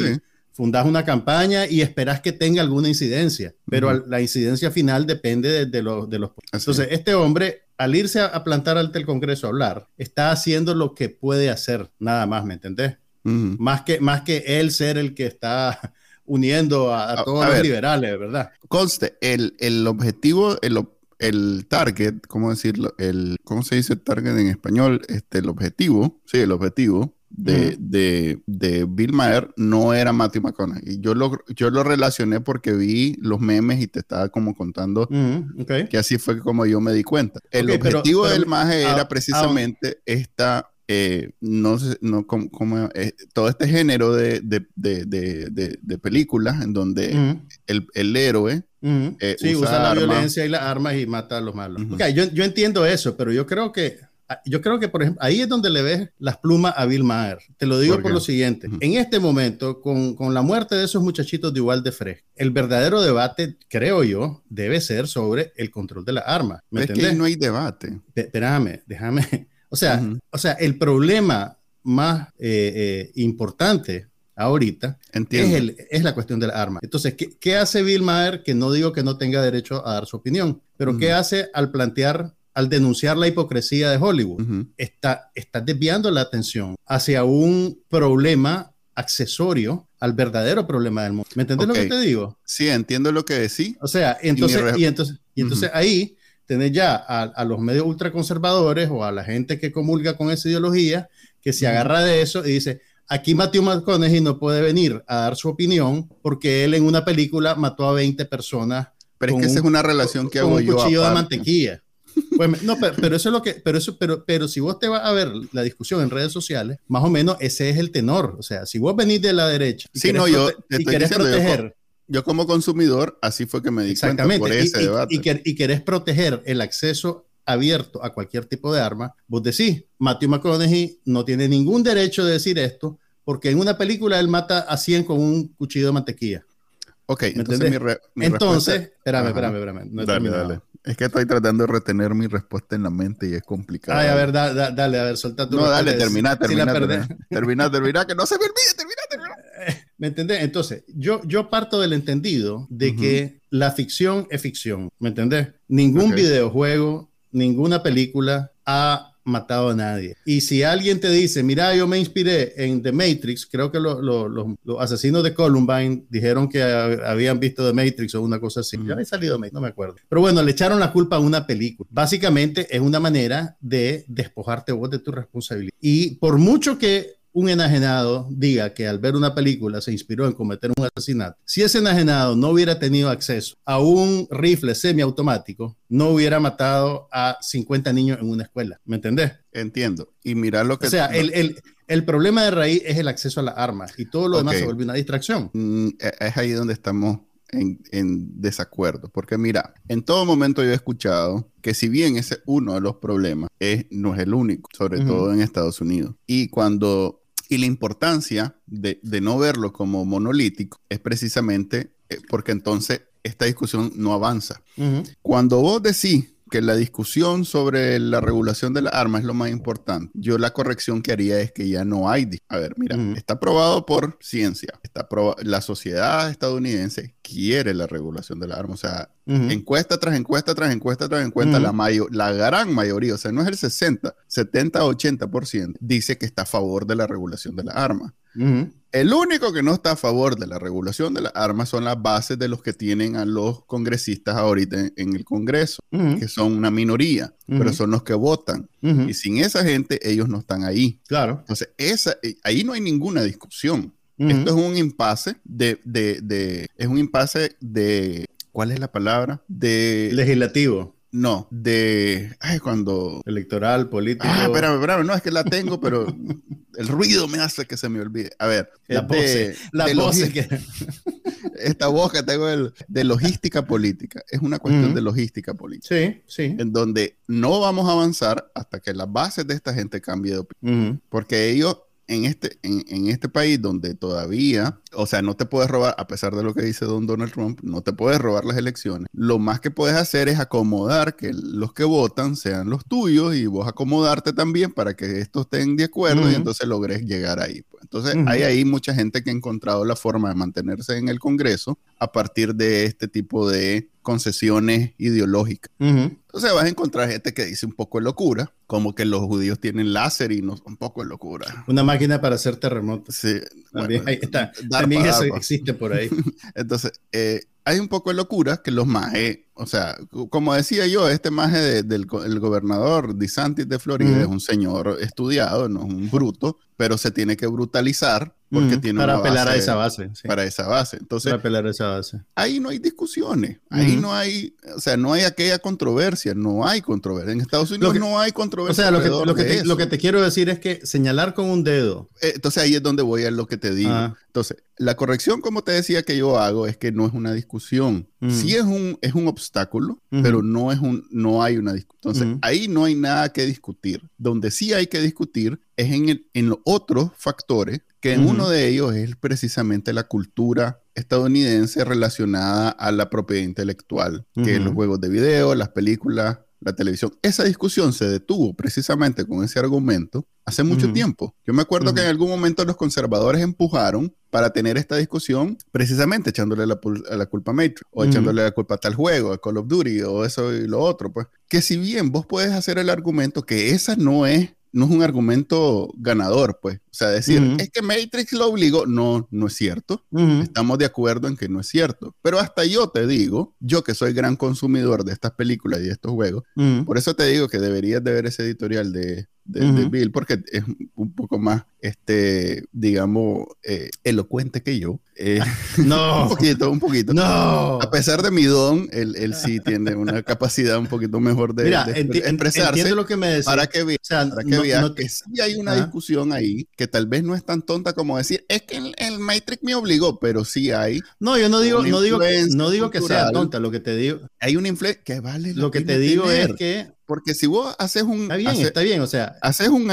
[0.57, 5.81] fundas una campaña y esperas que tenga alguna incidencia, pero la incidencia final depende de,
[5.83, 6.07] los...
[6.51, 10.95] Entonces, este hombre, al irse a, plantar ante el Congreso a hablar, está haciendo lo
[10.95, 12.97] que puede hacer, nada más, ¿me entendés?
[13.23, 15.93] más, que, más que él ser el que está
[16.25, 18.49] uniendo a, todos los liberales, ¿verdad?
[18.67, 20.83] Conste, el, el objetivo, el,
[21.19, 22.95] el target, ¿cómo decirlo?
[22.97, 25.03] El, ¿Cómo se dice target en español?
[25.07, 30.99] Este, el objetivo, sí, el objetivo de, de, de, Bill Maher no era Matthew McConaughey.
[30.99, 35.07] Yo lo, yo lo relacioné porque vi los memes y te estaba como contando
[35.89, 37.39] que así fue como yo me di cuenta.
[37.51, 43.49] El objetivo del Maje era ah, precisamente esta, eh, no sé, no, como, eh, todo
[43.49, 49.81] este género de, de, de, de películas en donde el, el, héroe eh, sí, usa,
[49.81, 51.81] la violencia y las armas y mata a los malos.
[52.13, 54.06] yo, yo entiendo eso, pero yo creo que
[54.45, 57.39] yo creo que, por ejemplo, ahí es donde le ves las plumas a Bill Maher.
[57.57, 58.69] Te lo digo por, lo siguiente.
[58.79, 62.51] En este momento, con, con, la muerte de esos muchachitos de igual de fresco, el
[62.51, 66.63] verdadero debate, creo yo, debe ser sobre el control de la arma.
[66.69, 67.99] ¿Me es que no hay debate.
[68.15, 69.47] espérame, déjame.
[69.69, 76.13] O sea, o sea, el problema más eh, eh, importante ahorita es, el, es, la
[76.13, 76.79] cuestión de la arma.
[76.81, 78.43] Entonces, ¿qué, ¿qué, hace Bill Maher?
[78.43, 81.71] Que no digo que no tenga derecho a dar su opinión, pero ¿qué hace al
[81.71, 88.71] plantear al denunciar la hipocresía de Hollywood, está, está desviando la atención hacia un problema
[88.95, 91.29] accesorio al verdadero problema del mundo.
[91.35, 92.39] ¿Me entiendes lo que te digo?
[92.43, 93.77] Sí, entiendo lo que decís.
[93.79, 96.17] O sea, entonces, y, entonces, y entonces ahí
[96.47, 101.09] tenés ya a, los medios ultraconservadores o a la gente que comulga con esa ideología
[101.43, 105.35] que se agarra de eso y dice, aquí Matthew McConaughey no puede venir a dar
[105.35, 108.87] su opinión porque él en una película mató a 20 personas.
[109.19, 110.75] Pero es que esa es una relación que hago yo.
[110.75, 111.83] Un cuchillo de mantequilla.
[112.35, 115.03] Pues, no, pero, eso es lo que, pero eso, pero, pero si vos te vas
[115.03, 118.35] a ver la discusión en redes sociales, más o menos ese es el tenor.
[118.37, 121.75] O sea, si vos venís de la derecha y, no, yo y querés proteger.
[122.09, 125.15] Yo, como consumidor, así fue que me di cuenta por ese y, debate.
[125.43, 130.99] Y, querés proteger el acceso abierto a cualquier tipo de arma, vos decís, Matthew McConaughey
[131.05, 135.03] no tiene ningún derecho de decir esto, porque en una película él mata a 100
[135.03, 136.45] con un cuchillo de mantequilla.
[137.09, 137.79] Ok, entonces
[138.15, 139.89] mi, Entonces, espérame, espérame, espérame.
[139.91, 140.59] No dale, dale.
[140.83, 143.97] Es que estoy tratando de retener mi respuesta en la mente y es complicado.
[143.97, 146.65] Ay, a ver, dale, a ver, solta tu No, dale, termina, termina,
[147.29, 149.35] termina, termina, que no se me olvide, termina, termina.
[149.97, 150.41] ¿Me entendés?
[150.41, 155.49] Entonces, yo, yo parto del entendido de que la ficción es ficción, ¿me entendés?
[155.67, 160.15] Ningún videojuego, ninguna película ha matado a nadie.
[160.25, 164.57] Y si alguien te dice, mira, yo me inspiré en The Matrix, creo que los
[164.79, 168.77] asesinos de Columbine dijeron que habían visto The Matrix o una cosa así.
[168.87, 169.95] Ya he salido, no me acuerdo.
[170.07, 171.87] Pero bueno, le echaron la culpa a una película.
[171.91, 175.73] Básicamente es una manera de despojarte vos de tu responsabilidad.
[175.79, 180.33] Y por mucho que un enajenado diga que al ver una película se inspiró en
[180.33, 186.09] cometer un asesinato, si ese enajenado no hubiera tenido acceso a un rifle semiautomático, no
[186.09, 188.81] hubiera matado a 50 niños en una escuela.
[188.85, 189.33] ¿Me entendés?
[189.51, 190.15] Entiendo.
[190.23, 190.87] Y mira lo que...
[190.87, 194.29] O sea, el, el, problema de raíz es el acceso a las armas y todo
[194.29, 195.51] lo demás se vuelve una distracción.
[195.53, 197.19] Mm, e, es ahí donde estamos
[197.49, 199.09] en, en, desacuerdo.
[199.09, 202.81] Porque mira, en todo momento yo he escuchado que si bien ese es uno de
[202.81, 206.15] los problemas, es, no es el único, sobre todo en Estados Unidos.
[206.25, 213.01] Y cuando y la importancia de, no verlo como monolítico es precisamente eh, porque entonces
[213.23, 214.61] esta discusión no avanza.
[215.21, 219.49] Cuando vos decís que la discusión sobre la regulación de las armas es lo más
[219.49, 220.11] importante.
[220.13, 222.29] Yo la corrección que haría es que ya no hay.
[222.47, 224.69] A ver, mira, está probado por ciencia.
[224.83, 225.07] Está
[225.43, 228.83] la sociedad estadounidense quiere la regulación de las armas.
[228.83, 231.73] O sea, encuesta tras encuesta tras encuesta tras encuesta, la,
[232.11, 236.45] la gran mayoría, o sea, no es el 60, 70, 80%, dice que está a
[236.45, 238.13] favor de la regulación de las armas.
[238.91, 242.01] El único que no está a favor de la regulación de las armas son las
[242.01, 246.71] bases de los que tienen a los congresistas ahorita en, el Congreso, que son una
[246.71, 248.69] minoría, pero son los que votan.
[248.81, 250.99] Y sin esa gente, ellos no están ahí.
[251.07, 251.37] Claro.
[251.39, 253.93] Entonces, esa, eh, ahí no hay ninguna discusión.
[254.17, 259.43] Esto es un impasse de, de, de, es un impasse de, ¿cuál es la palabra?
[259.47, 260.09] De...
[260.13, 260.96] Legislativo.
[261.11, 262.35] No, de.
[262.39, 263.21] Ay, cuando.
[263.25, 264.27] Electoral, político.
[264.27, 265.05] Ah, espérame, espérame.
[265.05, 266.07] No, es que la tengo, pero
[266.75, 268.31] el ruido me hace que se me olvide.
[268.39, 268.69] A ver.
[268.87, 269.17] La voz.
[269.71, 270.47] La voz que.
[271.59, 272.45] Esta voz que tengo
[272.87, 274.23] de logística política.
[274.29, 275.95] Es una cuestión de logística política.
[275.95, 276.55] Sí, sí.
[276.59, 280.39] En donde no vamos a avanzar hasta que las bases de esta gente cambie de
[280.39, 281.01] opinión.
[281.09, 285.95] Porque ellos en este, en, este país donde todavía, o sea, no te puedes robar,
[285.97, 289.07] a pesar de lo que dice don Donald Trump, no te puedes robar las elecciones.
[289.13, 293.45] Lo más que puedes hacer es acomodar que los que votan sean los tuyos y
[293.45, 297.61] vos acomodarte también para que estos estén de acuerdo y entonces logres llegar ahí.
[297.69, 297.83] Pues.
[297.83, 301.77] Entonces, hay ahí mucha gente que ha encontrado la forma de mantenerse en el Congreso
[301.99, 305.71] a partir de este tipo de concesiones ideológicas.
[305.79, 309.59] Entonces vas a encontrar gente que dice un poco de locura, como que los judíos
[309.59, 311.63] tienen láser y no un poco de locura.
[311.67, 313.15] Una máquina para hacer terremotos.
[313.15, 313.39] Sí.
[313.71, 316.09] También, está, también eso existe por ahí.
[316.55, 319.97] Entonces, eh, hay un poco de locura que los majes, o sea,
[320.29, 325.79] como decía yo, este maje del gobernador DeSantis de Florida es un señor estudiado, no
[325.79, 330.09] es un bruto, pero se tiene que brutalizar porque tiene para apelar a esa base.
[330.25, 330.97] Para esa base.
[330.97, 332.21] Entonces, para apelar a esa base.
[332.35, 336.81] Ahí no hay discusiones, ahí no hay, o sea, no hay aquella controversia, no hay
[336.81, 337.33] controversia.
[337.33, 338.83] En Estados Unidos no hay controversia.
[338.83, 341.33] O sea, lo que, lo, que te, lo que, te, quiero decir es que señalar
[341.33, 342.09] con un dedo.
[342.21, 343.91] Eh, entonces ahí es donde voy a lo que te digo.
[343.91, 344.15] Ah.
[344.27, 348.07] Entonces, la corrección, como te decía que yo hago, es que no es una discusión.
[348.19, 348.29] Mm.
[348.29, 351.97] Sí es un, es un obstáculo, pero no, es un, no hay una discusión.
[352.03, 354.03] Entonces, ahí no hay nada que discutir.
[354.17, 358.49] Donde sí hay que discutir es en, el, en los otros factores, que en uno
[358.49, 364.73] de ellos es precisamente la cultura estadounidense relacionada a la propiedad intelectual, que es los
[364.73, 367.13] juegos de video, las películas, la televisión.
[367.21, 371.35] Esa discusión se detuvo precisamente con ese argumento hace mucho tiempo.
[371.45, 376.29] Yo me acuerdo que en algún momento los conservadores empujaron para tener esta discusión precisamente
[376.29, 376.79] echándole la,
[377.11, 380.01] la culpa a Matrix o echándole la culpa a tal juego, a Call of Duty
[380.01, 381.27] o eso y lo otro, pues.
[381.47, 385.01] Que si bien vos puedes hacer el argumento que esa no es no es un
[385.01, 386.77] argumento ganador, pues.
[386.77, 390.03] O sea, decir, es que Matrix lo obligó, no, no es cierto.
[390.43, 392.15] Estamos de acuerdo en que no es cierto.
[392.21, 395.91] Pero hasta yo te digo, yo que soy gran consumidor de estas películas y de
[395.91, 396.43] estos juegos,
[396.85, 400.63] por eso te digo que deberías de ver ese editorial de, de, Bill, porque es
[400.95, 404.99] un poco más, este, digamos, eh, elocuente que yo.
[405.15, 405.39] Eh,
[405.77, 406.23] no.
[406.23, 407.13] un poquito, un poquito.
[407.13, 407.81] No.
[407.81, 411.69] A pesar de mi don, él, él sí tiene una capacidad un poquito mejor de,
[411.69, 412.81] expresarse.
[412.81, 413.45] Entiendo lo que me decís.
[413.45, 417.23] Para que, veas, para que no, que sí hay una discusión ahí que tal vez
[417.23, 421.01] no es tan tonta como decir, es que el, Matrix me obligó, pero sí hay.
[421.19, 422.19] No, yo no digo, no digo,
[422.51, 424.19] no digo que sea tonta, lo que te digo.
[424.39, 425.53] Hay una influencia que vale.
[425.53, 428.23] Lo que te digo es que porque si vos haces un...
[428.23, 429.37] Está bien, está bien, o sea...
[429.41, 429.91] Haces un,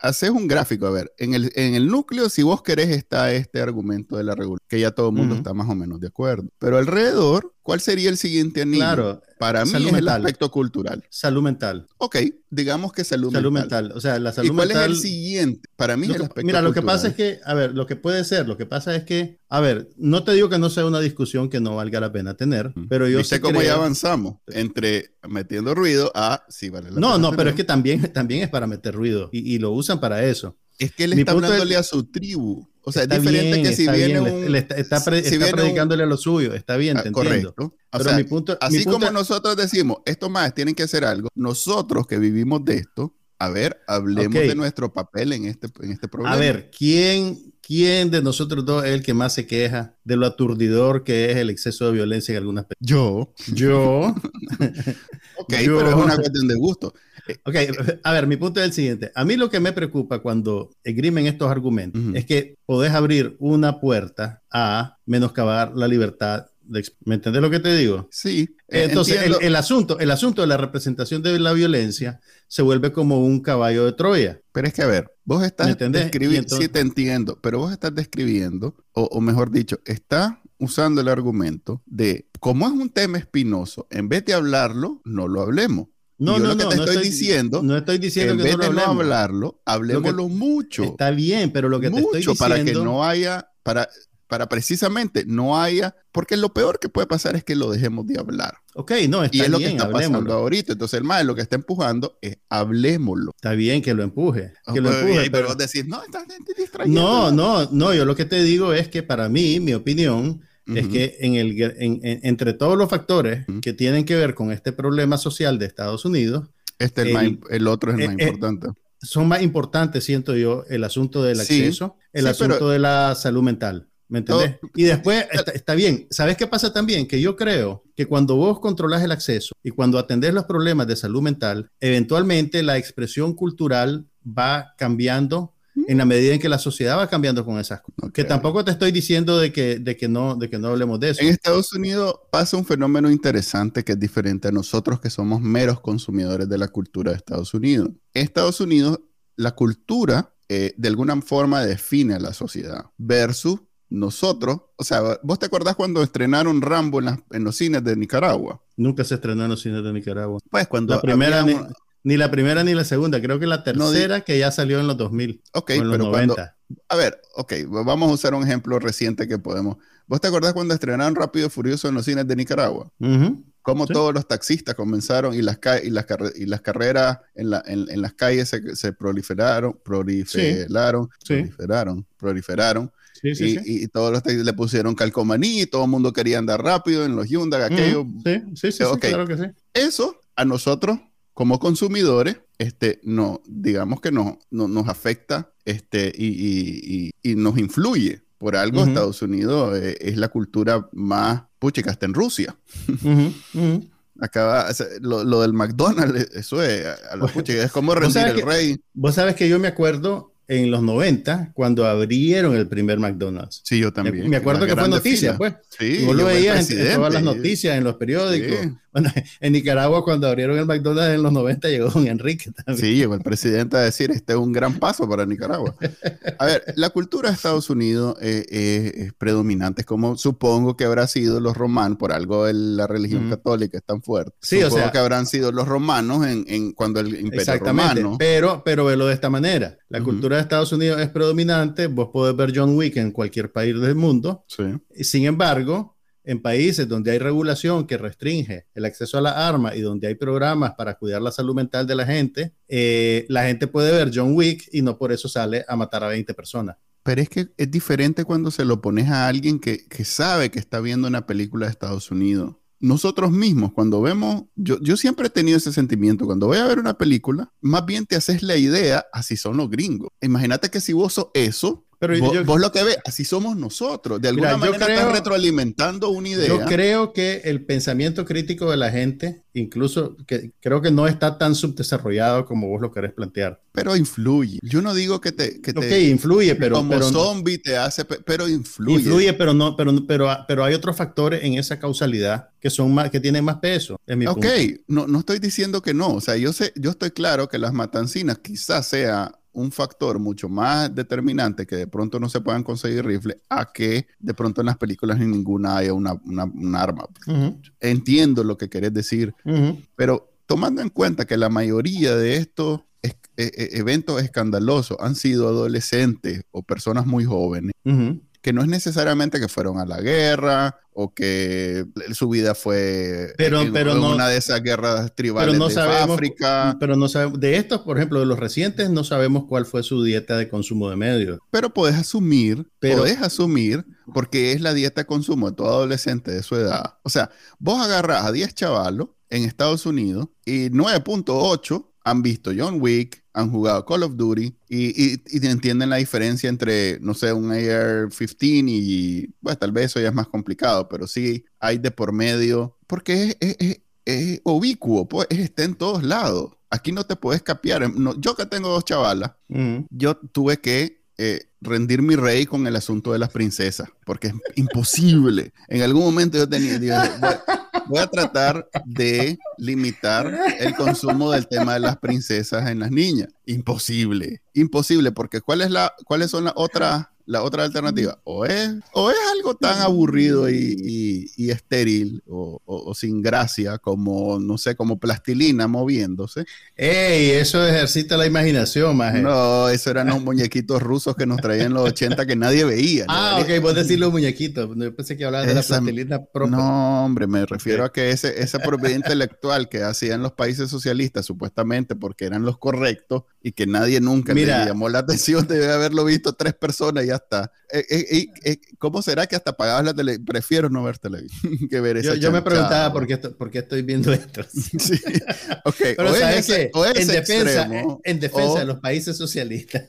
[0.00, 3.60] haces, un gráfico, a ver, en el, en el núcleo, si vos querés, está este
[3.60, 6.48] argumento de la regulación, que ya todo el mundo está más o menos de acuerdo.
[6.58, 8.76] Pero alrededor ¿Cuál sería el siguiente anillo?
[8.76, 9.22] Claro.
[9.38, 11.02] Para mí es el aspecto cultural.
[11.08, 11.86] Salud mental.
[11.96, 12.16] Ok,
[12.50, 13.90] digamos que salud, salud mental.
[13.94, 15.66] O sea, la salud ¿Y cuál es el siguiente?
[15.74, 17.96] Para mí es el aspecto Mira, lo que pasa es que, a ver, lo que
[17.96, 20.84] puede ser, lo que pasa es que, a ver, no te digo que no sea
[20.84, 25.14] una discusión que no valga la pena tener, pero yo sé cómo ya avanzamos entre
[25.26, 28.66] metiendo ruido a sí vale la No, no, pero es que también, también es para
[28.66, 30.58] meter ruido y, y lo usan para eso.
[30.78, 32.68] Es que él está hablándole a su tribu.
[32.86, 34.54] O sea, es diferente que si viene un.
[34.54, 36.54] está, predicándole a lo suyo.
[36.54, 37.54] Está bien, te ah, entiendo.
[37.54, 37.76] Correcto.
[37.90, 42.18] Pero mi punto, así como nosotros decimos, estos más tienen que hacer algo, nosotros que
[42.18, 46.34] vivimos de esto, a ver, hablemos de nuestro papel en este, en este problema.
[46.34, 50.26] A ver, ¿quién, ¿quién de nosotros dos es el que más se queja de lo
[50.26, 52.80] aturdidor que es el exceso de violencia en algunas personas?
[52.80, 53.32] Yo.
[53.52, 54.14] Yo.
[55.38, 56.94] ok, pero es una cuestión de gusto.
[57.44, 57.54] Ok,
[58.02, 59.12] a ver, mi punto es el siguiente.
[59.14, 63.80] A mí lo que me preocupa cuando esgrimen estos argumentos es que podés abrir una
[63.80, 68.08] puerta a menoscabar la libertad de, ¿Me entendés lo que te digo?
[68.10, 68.56] Sí.
[68.68, 73.40] Entonces, el, asunto, el asunto de la representación de la violencia se vuelve como un
[73.40, 74.40] caballo de Troya.
[74.52, 78.76] Pero es que, a ver, vos estás describiendo, sí te entiendo, pero vos estás describiendo,
[78.92, 84.08] o, o mejor dicho, está usando el argumento de, como es un tema espinoso, en
[84.08, 85.88] vez de hablarlo, no lo hablemos.
[86.24, 88.74] No, no, lo que no, te estoy, diciendo, no estoy diciendo que, en vez de
[88.74, 90.84] no hablarlo, hablemoslo mucho.
[90.84, 93.88] Está bien, pero lo que te estoy diciendo para que no haya para
[94.26, 98.18] para precisamente no haya, porque lo peor que puede pasar es que lo dejemos de
[98.18, 98.56] hablar.
[98.74, 100.72] Ok, no, está y es lo que está pasando ahorita.
[100.72, 103.32] Entonces el maestro lo que está empujando es hablemoslo.
[103.36, 104.52] Está bien que lo empuje.
[104.72, 106.24] Que lo empuje pero, vos decís, no, estás
[106.56, 107.00] distrayendo.
[107.00, 110.88] No, no, no, yo lo que te digo es que para mí, mi opinión, es
[110.88, 111.74] que en el,
[112.22, 116.48] entre todos los factores que tienen que ver con este problema social de Estados Unidos,
[116.78, 118.68] este el, el, otro es el más eh, eh, importante.
[119.00, 123.88] son más importantes, siento yo, el asunto del acceso, el asunto de la salud mental.
[124.08, 124.58] ¿Me entendés?
[124.74, 126.06] y después está, bien.
[126.10, 127.08] ¿Sabes qué pasa también?
[127.08, 130.96] Que yo creo que cuando vos controlas el acceso y cuando atendés los problemas de
[130.96, 135.53] salud mental, eventualmente la expresión cultural va cambiando
[135.86, 138.12] en la medida en que la sociedad va cambiando con esas cosas.
[138.12, 141.10] Que tampoco te estoy diciendo de que, de, que no, de que no hablemos de
[141.10, 141.22] eso.
[141.22, 145.80] En Estados Unidos pasa un fenómeno interesante que es diferente a nosotros que somos meros
[145.80, 147.90] consumidores de la cultura de Estados Unidos.
[148.14, 149.00] En Estados Unidos,
[149.36, 155.38] la cultura eh, de alguna forma define a la sociedad versus nosotros, o sea, ¿vos
[155.38, 158.60] te acordás cuando estrenaron Rambo en, en, los cines de Nicaragua?
[158.76, 160.40] Nunca se estrenó en los cines de Nicaragua.
[160.50, 161.44] Pues cuando la primera,
[162.04, 164.96] ni la primera ni la segunda, creo que la tercera que ya salió en los
[164.98, 165.42] 2000.
[165.54, 166.56] Ok, en los pero 90.
[166.88, 169.78] a ver, ok, vamos a usar un ejemplo reciente que podemos.
[170.06, 172.92] ¿Vos te acordás cuando estrenaron Rápido y Furioso en los cines de Nicaragua?
[173.62, 176.04] Cómo todos los taxistas comenzaron y las, y las,
[176.36, 182.92] y las carreras en, la, en, las calles se, se proliferaron, proliferaron, proliferaron, proliferaron.
[183.22, 187.06] Sí, y, y, todos los le pusieron calcomaní, y todo el mundo quería andar rápido
[187.06, 188.04] en los Hyundai, aquello.
[188.22, 189.44] Sí, sí, sí, claro que sí.
[189.72, 190.98] Eso a nosotros
[191.34, 198.22] como consumidores, este, no, digamos que no, nos afecta este, y, nos influye.
[198.38, 202.54] Por algo Estados Unidos eh, es la cultura más puchica, hasta en Rusia.
[204.20, 204.68] Acaba,
[205.00, 208.80] lo, del McDonald's, eso es, a la es como rendir el rey.
[208.92, 213.62] Vos sabes que yo me acuerdo en los 90 cuando abrieron el primer McDonald's.
[213.64, 214.28] Sí, yo también.
[214.28, 215.54] Me acuerdo que fue noticia, pues.
[215.78, 218.58] Sí, vos lo veías en, todas las noticias, en los periódicos.
[218.94, 222.78] Bueno, en Nicaragua cuando abrieron el McDonald's en los 90 llegó don Enrique también.
[222.78, 225.74] Sí, llegó el presidente a decir, este es un gran paso para Nicaragua.
[226.38, 231.08] A ver, la cultura de Estados Unidos eh, eh, es predominante, como supongo que habrá
[231.08, 234.32] sido los romanos, por algo la religión católica es tan fuerte.
[234.40, 238.00] Sí, supongo o sea, que habrán sido los romanos en, en cuando el imperio exactamente,
[238.00, 238.16] romano.
[238.18, 239.76] Pero, pero velo de esta manera.
[239.88, 243.80] La cultura de Estados Unidos es predominante, vos podés ver John Wick en cualquier país
[243.80, 244.44] del mundo.
[244.46, 244.64] Sí.
[245.02, 245.93] Sin embargo,
[246.24, 250.14] en países donde hay regulación que restringe el acceso a la arma y donde hay
[250.14, 254.34] programas para cuidar la salud mental de la gente, eh, la gente puede ver John
[254.34, 256.76] Wick y no por eso sale a matar a 20 personas.
[257.02, 260.58] Pero es que es diferente cuando se lo pones a alguien que, que sabe que
[260.58, 262.56] está viendo una película de Estados Unidos.
[262.80, 266.78] Nosotros mismos, cuando vemos, yo, yo siempre he tenido ese sentimiento, cuando voy a ver
[266.78, 270.10] una película, más bien te haces la idea, así son los gringos.
[270.20, 274.20] Imagínate que si vos sos eso, pero vos, lo que ves, así somos nosotros.
[274.20, 276.48] De alguna manera estás retroalimentando una idea.
[276.48, 281.38] Yo creo que el pensamiento crítico de la gente, incluso que creo que no está
[281.38, 283.60] tan subdesarrollado como vos lo querés plantear.
[283.72, 284.58] Pero influye.
[284.62, 285.60] Yo no digo que te.
[285.60, 286.76] Que ok, influye, pero.
[286.76, 289.00] Como zombie te hace, pero influye.
[289.00, 293.10] Influye, pero no, pero, pero, pero hay otros factores en esa causalidad que son más,
[293.10, 294.00] que tienen más peso.
[294.06, 294.46] mi ok,
[294.86, 296.14] No, no estoy diciendo que no.
[296.14, 300.48] O sea, yo sé, yo estoy claro que las matancinas quizás sea un factor mucho
[300.48, 304.66] más determinante que de pronto no se puedan conseguir rifles a que de pronto en
[304.66, 307.06] las películas ni ninguna haya una, un arma.
[307.80, 309.34] Entiendo lo que querés decir,
[309.96, 315.48] pero tomando en cuenta que la mayoría de estos e, e, eventos escandalosos han sido
[315.48, 317.72] adolescentes o personas muy jóvenes,
[318.44, 323.62] que no es necesariamente que fueron a la guerra o que su vida fue pero,
[323.62, 326.76] en, pero no, una de esas guerras tribales no de África.
[326.78, 330.04] Pero no sabemos, de estos, por ejemplo, de los recientes, no sabemos cuál fue su
[330.04, 331.38] dieta de consumo de medios.
[331.50, 336.30] Pero puedes asumir, pero, puedes asumir, porque es la dieta de consumo de todo adolescente
[336.30, 336.98] de su edad.
[337.02, 342.78] O sea, vos agarras a 10 chavalos en Estados Unidos y 9.8 han visto John
[342.78, 348.64] Wick, han jugado Call of Duty y, entienden la diferencia entre, no sé, un AR-15
[348.68, 352.78] y, bueno, tal vez eso ya es más complicado, pero sí hay de por medio,
[352.86, 356.52] porque es, es, es, ubicuo, pues está en todos lados.
[356.70, 357.88] Aquí no te puedes capiar.
[358.18, 359.32] yo que tengo dos chavalas,
[359.90, 364.34] yo tuve que eh, rendir mi rey con el asunto de las princesas, porque es
[364.54, 365.52] imposible.
[365.68, 366.78] En algún momento yo tenía,
[367.86, 373.28] voy a tratar de limitar el consumo del tema de las princesas en las niñas.
[373.46, 378.70] Imposible, imposible, porque ¿cuál es la, ¿cuáles son las otras la otra alternativa, o es,
[378.92, 385.68] o es algo tan aburrido y, estéril o, sin gracia como, no sé, como plastilina
[385.68, 386.44] moviéndose.
[386.76, 387.30] ¡Ey!
[387.30, 389.14] Eso ejercita la imaginación, más.
[389.14, 393.06] No, eso eran los muñequitos rusos que nos traían en los 80 que nadie veía.
[393.08, 394.70] Ah, ok, vos decís los muñequitos.
[394.76, 396.56] Yo pensé que hablabas de la plastilina propia.
[396.56, 401.24] No, hombre, me refiero a que ese, esa propiedad intelectual que hacían los países socialistas,
[401.24, 406.04] supuestamente porque eran los correctos y que nadie nunca le llamó la atención, debe haberlo
[406.04, 407.52] visto tres personas y está.
[407.72, 410.18] Eh, eh, eh, ¿Cómo será que hasta pagabas la tele?
[410.20, 413.82] Prefiero no ver televisión que ver esa Yo, me preguntaba por qué, por qué, estoy
[413.82, 414.42] viendo esto.
[414.52, 415.00] sí.
[415.96, 417.68] Pero o sabes que en defensa,
[418.04, 419.84] en defensa de los países socialistas,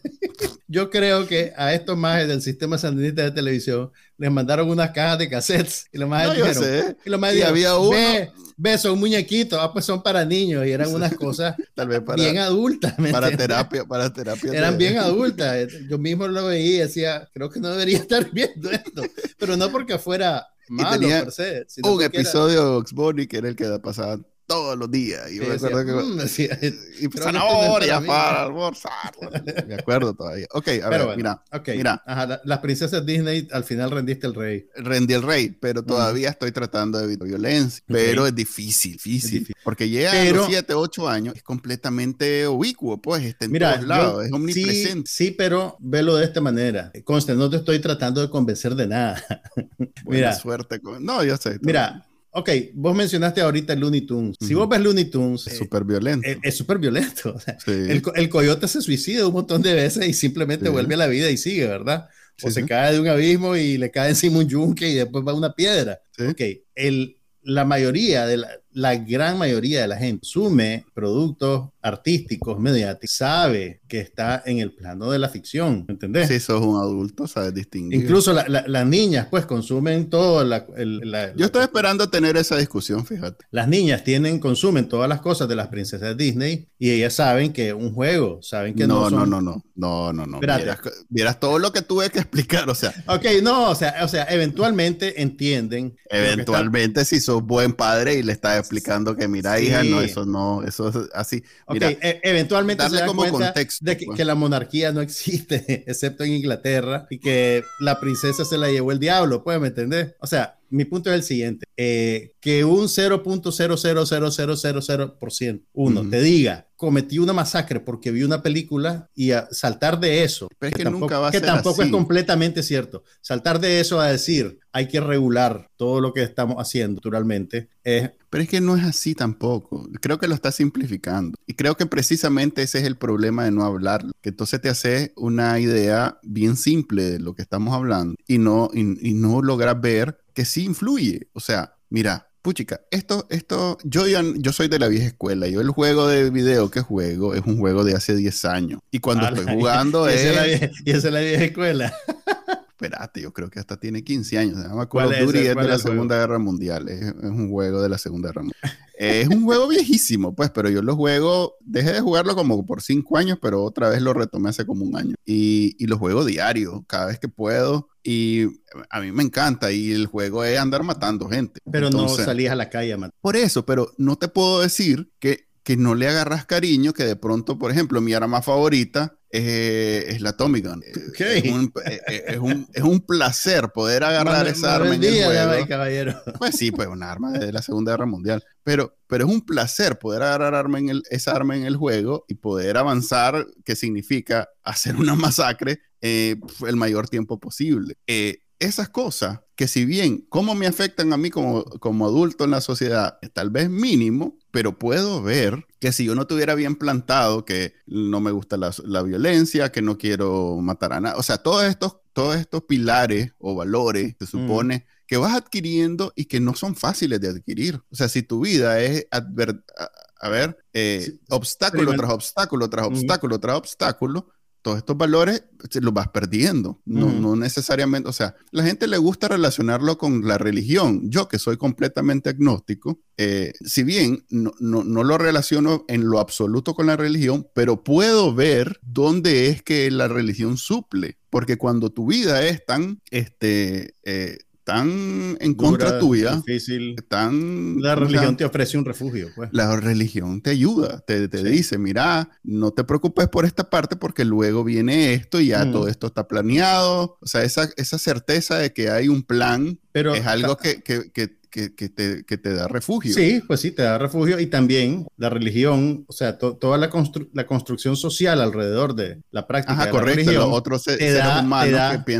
[0.67, 5.20] yo creo que a estos más del sistema sandinista de televisión les mandaron unas cajas
[5.20, 9.59] de cassettes y los más dijeron, y los más había uno, ve, ve, son muñequitos,
[9.61, 12.93] ah, pues son para niños y eran unas cosas Tal vez para, bien adultas.
[13.11, 14.53] para terapia, para terapia.
[14.53, 15.68] Eran bien adultas.
[15.89, 19.03] Yo mismo lo veía y decía, creo que no debería estar viendo esto,
[19.38, 21.66] pero no porque fuera malo per se.
[21.84, 25.31] un episodio de Oxbody que era el que pasaba todos los días.
[25.31, 25.91] Y me acuerdo que.
[25.91, 26.59] Mm", decía,
[26.99, 29.13] y zanahorias para almorzar.
[29.67, 30.47] me acuerdo todavía.
[30.51, 31.43] Ok, a ver, mira.
[31.67, 32.03] mira.
[32.05, 34.67] Ajá, las princesas Disney al final rendiste el rey.
[34.75, 37.83] Rendí el rey, pero todavía estoy tratando de evitar violencia.
[37.87, 43.23] Pero es difícil, difícil, Porque llega a los 7, 8 años, es completamente ubicuo, pues
[43.23, 45.09] está en todos lados, es omnipresente.
[45.09, 46.91] Sí, sí, pero velo de esta manera.
[47.03, 49.23] Conste, no te estoy tratando de convencer de nada.
[50.03, 50.79] Buena mira, suerte.
[50.79, 51.03] Con...
[51.03, 51.57] No, yo sé.
[51.61, 52.05] Mira,
[52.38, 54.36] Ok, vos mencionaste ahorita Looney Tunes.
[54.41, 55.47] Si vos ves Looney Tunes...
[55.47, 56.27] Es súper violento.
[56.43, 57.33] Es súper violento.
[57.65, 61.38] el, coyote se suicida un montón de veces y simplemente vuelve a la vida y
[61.38, 62.09] sigue, ¿verdad?
[62.43, 65.33] O se cae de un abismo y le cae encima un yunque y después va
[65.33, 66.01] una piedra.
[66.19, 66.41] Ok,
[66.75, 73.15] el, la mayoría de la, la gran mayoría de la gente consume productos artísticos, mediáticos,
[73.15, 76.27] sabe que está en el plano de la ficción, ¿entendés?
[76.27, 78.01] Si sos un adulto, sabes distinguir.
[78.01, 80.65] Incluso las niñas, pues, consumen todo la,
[81.36, 83.45] Yo estoy esperando tener esa discusión, fíjate.
[83.51, 87.73] Las niñas tienen, consumen todas las cosas de las princesas Disney y ellas saben que
[87.73, 89.29] un juego, saben que no, no son...
[89.29, 90.39] No, no, no, no, no, no.
[91.09, 92.93] Vieras, todo lo que tuve que explicar, o sea.
[93.07, 95.95] Ok, no, o sea, o sea, eventualmente entienden.
[96.09, 100.63] Eventualmente, si sos buen padre y le estás explicando que mira, hija, no, eso no,
[100.63, 101.43] eso es así.
[101.76, 104.17] Mira, e, eventualmente se dan como cuenta de pues.
[104.17, 108.91] que, la monarquía no existe, excepto en Inglaterra, y que la princesa se la llevó
[108.91, 110.15] el diablo, ¿puedes me entender?
[110.19, 117.19] O sea, mi punto es el siguiente, eh, que un 0.00000%, uno, te diga, cometí
[117.19, 121.19] una masacre porque vi una película y a saltar de eso, Pero que, tampoco, nunca
[121.19, 125.69] va a que tampoco es completamente cierto, saltar de eso a decir, hay que regular
[125.78, 128.11] todo lo que estamos haciendo naturalmente, es...
[128.30, 131.38] Pero es que no es así tampoco, creo que lo está simplificando.
[131.47, 135.13] Y creo que precisamente ese es el problema de no hablar, que entonces te hace
[135.15, 139.80] una idea bien simple de lo que estamos hablando y no, y, y no logras
[139.80, 141.30] ver que sí influye.
[141.32, 145.47] O sea, mira, puchica, esto, esto, yo, yo soy de la vieja escuela.
[145.47, 148.81] Yo el juego de video que juego es un juego de hace 10 años.
[148.91, 150.69] Y cuando estoy jugando es...
[150.85, 151.91] y esa es la vieja escuela.
[152.76, 154.57] Espérate, yo creo que hasta tiene 15 años.
[154.61, 156.89] Se llama Call of Duty es, de la Segunda Guerra Mundial.
[156.89, 158.78] Es, un juego de la Segunda Guerra Mundial.
[158.97, 163.17] es un juego viejísimo, pues, pero yo lo juego, dejé de jugarlo como por 5
[163.17, 165.15] años, pero otra vez lo retomé hace como un año.
[165.26, 167.88] Y, y lo juego diario, cada vez que puedo.
[168.03, 168.47] Y
[168.89, 171.61] a mí me encanta y el juego es andar matando gente.
[171.71, 173.15] Pero no salías a la calle a matar.
[173.21, 177.16] Por eso, pero no te puedo decir que que no le agarras cariño, que de
[177.16, 180.84] pronto, por ejemplo, mi arma favorita es, es la Tommy Gun.
[180.86, 180.95] Es,
[181.51, 185.68] un, es, un, es, un, placer poder agarrar esa arma en el juego.
[185.68, 186.22] caballero.
[186.38, 188.43] Pues sí, pues una arma de la Segunda Guerra Mundial.
[188.63, 192.26] Pero, pero es un placer poder agarrar arma en el, esa arma en el juego
[192.28, 196.36] y poder avanzar, que significa hacer una masacre eh,
[196.68, 197.97] el mayor tiempo posible.
[198.05, 202.51] Eh, esas cosas que si bien, ¿cómo me afectan a mí como, como adulto en
[202.51, 203.19] la sociedad?
[203.33, 208.19] Tal vez mínimo, pero puedo ver que si yo no tuviera bien plantado que no
[208.19, 211.97] me gusta la, la violencia, que no quiero matar a nadie, o sea, todos estos,
[212.13, 214.27] todos estos pilares o valores se mm.
[214.27, 217.81] supone que vas adquiriendo y que no son fáciles de adquirir.
[217.91, 219.19] O sea, si tu vida es, a,
[220.29, 224.29] ver, eh, obstáculo tras obstáculo, tras obstáculo, tras obstáculo,
[224.66, 225.43] todos estos valores
[225.74, 226.82] los vas perdiendo.
[226.86, 231.11] No, no, necesariamente, o sea, la gente le gusta relacionarlo con la religión.
[231.11, 236.20] Yo que soy completamente agnóstico, eh, si bien no, no, no, lo relaciono en lo
[236.20, 241.20] absoluto con la religión, pero puedo ver dónde es que la religión suple.
[241.30, 246.95] Porque cuando tu vida es tan este, eh, tan en contra tuya, difícil.
[247.07, 249.30] Tan, la religión te ofrece un refugio.
[249.36, 249.49] Pues.
[249.53, 254.26] La religión te ayuda, te, te dice, mira, no te preocupes por esta parte porque
[254.26, 255.72] luego viene esto y ya mm.
[255.72, 257.18] todo esto está planeado.
[257.22, 261.11] O sea, esa, esa certeza de que hay un plan Pero, es algo que, que,
[261.11, 263.13] que que, que, te, que, te, da refugio.
[263.13, 266.91] Sí, pues sí, te da refugio y también la religión, o sea, toda la,
[267.32, 271.47] la, construcción social alrededor de la práctica de la religión, otros te da,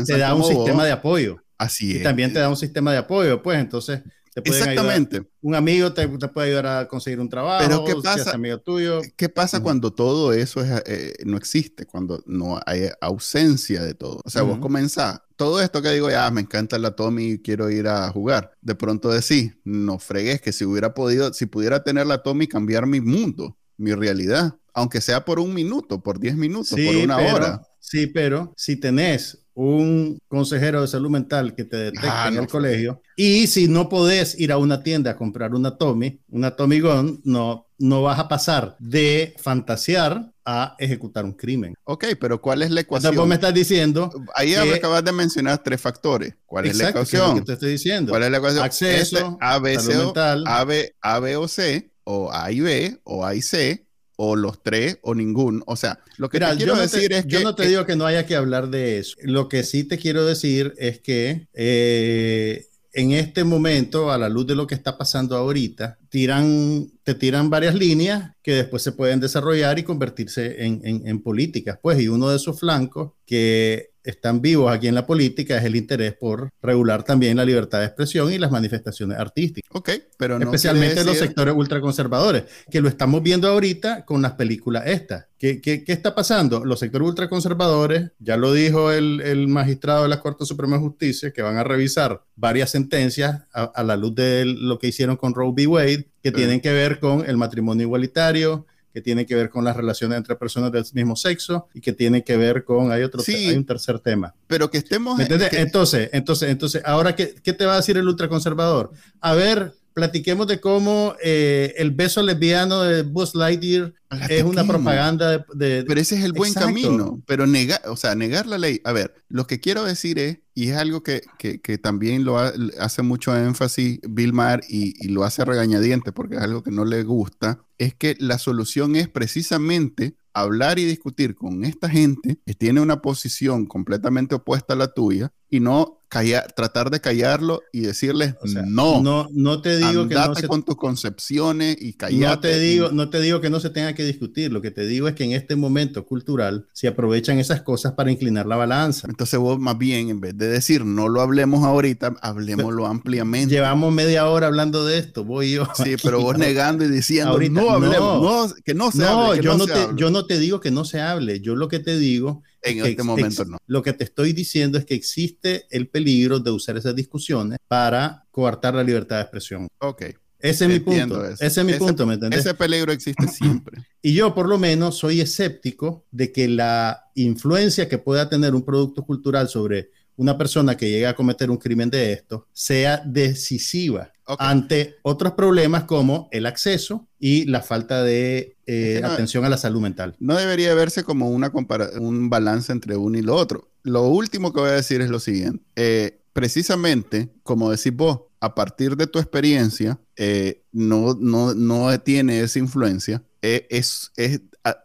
[0.06, 1.36] te da un sistema de apoyo.
[1.58, 2.02] Así es.
[2.02, 4.02] También te da un sistema de apoyo, pues entonces
[4.42, 5.22] te Exactamente.
[5.40, 7.64] un amigo te, puede ayudar a conseguir un trabajo.
[7.66, 9.00] Pero ¿qué pasa, amigo tuyo.
[9.16, 11.86] ¿qué pasa cuando todo eso eh, no existe?
[11.86, 14.20] Cuando no hay ausencia de todo.
[14.24, 17.70] O sea, vos comenzás, todo esto que digo, ya me encanta la Tommy y quiero
[17.70, 18.52] ir a jugar.
[18.60, 22.86] De pronto decís, no fregues que si hubiera podido, si pudiera tener la Tommy, cambiar
[22.86, 24.54] mi mundo, mi realidad.
[24.74, 27.62] Aunque sea por un minuto, por diez minutos, por una hora.
[27.80, 32.46] Sí, pero si tenés un consejero de salud mental que te detecte ah, en el
[32.46, 33.00] colegio.
[33.16, 37.22] Y si no podés ir a una tienda a comprar una Tommy, una Tommy Gun,
[37.24, 41.74] no, no vas a pasar de fantasear a ejecutar un crimen.
[41.84, 43.14] Ok, pero ¿cuál es la ecuación?
[43.14, 44.10] Entonces vos me estás diciendo.
[44.34, 46.34] Ahí acabas de mencionar tres factores.
[46.44, 47.38] ¿Cuál es la ecuación?
[47.38, 48.10] Que te estoy diciendo.
[48.10, 48.62] ¿Cuál es la ecuación?
[48.62, 50.44] Acceso, este, a, B, C, mental.
[50.46, 53.85] A, B, A, B o C, o A y B, o A y C,
[54.16, 55.62] o los tres o ningún.
[55.66, 57.30] O sea, lo que quiero decir es que...
[57.30, 59.16] Yo no te digo que no haya que hablar de eso.
[59.22, 64.46] Lo que sí te quiero decir es que eh, en este momento, a la luz
[64.46, 69.20] de lo que está pasando ahorita, tiran, te tiran varias líneas que después se pueden
[69.20, 71.78] desarrollar y convertirse en, en políticas.
[71.82, 75.74] Pues, y uno de esos flancos que están vivos aquí en la política es el
[75.74, 79.68] interés por regular también la libertad de expresión y las manifestaciones artísticas.
[79.74, 84.84] Ok, pero no Especialmente los sectores ultraconservadores, que lo estamos viendo ahorita con las películas
[84.86, 85.26] estas.
[85.38, 86.64] ¿Qué, qué, qué está pasando?
[86.64, 91.32] Los sectores ultraconservadores, ya lo dijo el, el, magistrado de la Corte Suprema de Justicia,
[91.32, 95.34] que van a revisar varias sentencias a, a la luz de lo que hicieron con
[95.34, 95.66] Roe v.
[95.66, 99.76] Wade, que tienen que ver con el matrimonio igualitario, que tiene que ver con las
[99.76, 103.54] relaciones entre personas del mismo sexo y que tiene que ver con, hay otro, hay
[103.54, 104.34] un tercer tema.
[104.46, 105.20] Pero que estemos...
[105.20, 108.92] Entonces, entonces, entonces, ahora, ¿qué, ¿qué te va a decir el ultraconservador?
[109.20, 113.94] A ver, platiquemos de cómo eh, el beso lesbiano de Buzz Lightyear
[114.28, 117.22] es una propaganda de, Pero ese es el buen camino.
[117.26, 118.82] Pero negar, o sea, negar la ley.
[118.84, 122.36] A ver, lo que quiero decir es, y es algo que, que, que también lo
[122.38, 126.84] hace mucho énfasis Bill Maher y, y lo hace regañadiente porque es algo que no
[126.84, 132.52] le gusta, es que la solución es precisamente hablar y discutir con esta gente que
[132.52, 137.80] tiene una posición completamente opuesta a la tuya y no callar, tratar de callarlo y
[137.80, 138.34] decirles
[138.64, 139.00] no.
[139.02, 140.46] No, no te digo que no se...
[140.46, 142.26] con tus concepciones y callate.
[142.26, 144.52] No te digo, no te digo que no se tenga que discutir.
[144.52, 148.10] Lo que te digo es que en este momento cultural se aprovechan esas cosas para
[148.10, 149.06] inclinar la balanza.
[149.08, 153.54] Entonces vos más bien en vez de decir no lo hablemos ahorita, hablemoslo ampliamente.
[153.54, 155.66] Llevamos media hora hablando de esto, voy yo.
[155.76, 159.42] Sí, pero vos negando y diciendo no hablemos, que no se hable.
[159.42, 161.40] yo, no, te, yo no te digo que no se hable.
[161.40, 163.58] Yo lo que te digo en este momento no.
[163.66, 168.26] Lo que te estoy diciendo es que existe el peligro de usar esas discusiones para
[168.30, 169.68] coartar la libertad de expresión.
[169.78, 170.02] Ok.
[170.38, 171.24] Ese es mi punto.
[171.26, 172.40] Ese es mi punto, ¿me entiendes?
[172.40, 173.82] Ese peligro existe siempre.
[174.02, 178.64] Y yo, por lo menos, soy escéptico de que la influencia que pueda tener un
[178.64, 184.12] producto cultural sobre una persona que llegue a cometer un crimen de esto sea decisiva
[184.38, 189.80] ante otros problemas como el acceso y la falta de eh, atención a la salud
[189.80, 190.16] mental.
[190.18, 191.52] No debería verse como una
[191.98, 193.68] un balance entre uno y lo otro.
[193.82, 195.62] Lo último que voy a decir es lo siguiente.
[195.76, 202.40] Eh, precisamente, como decís vos, a partir de tu experiencia, eh, no, no, no tiene
[202.40, 203.22] esa influencia.
[203.40, 204.40] es, es,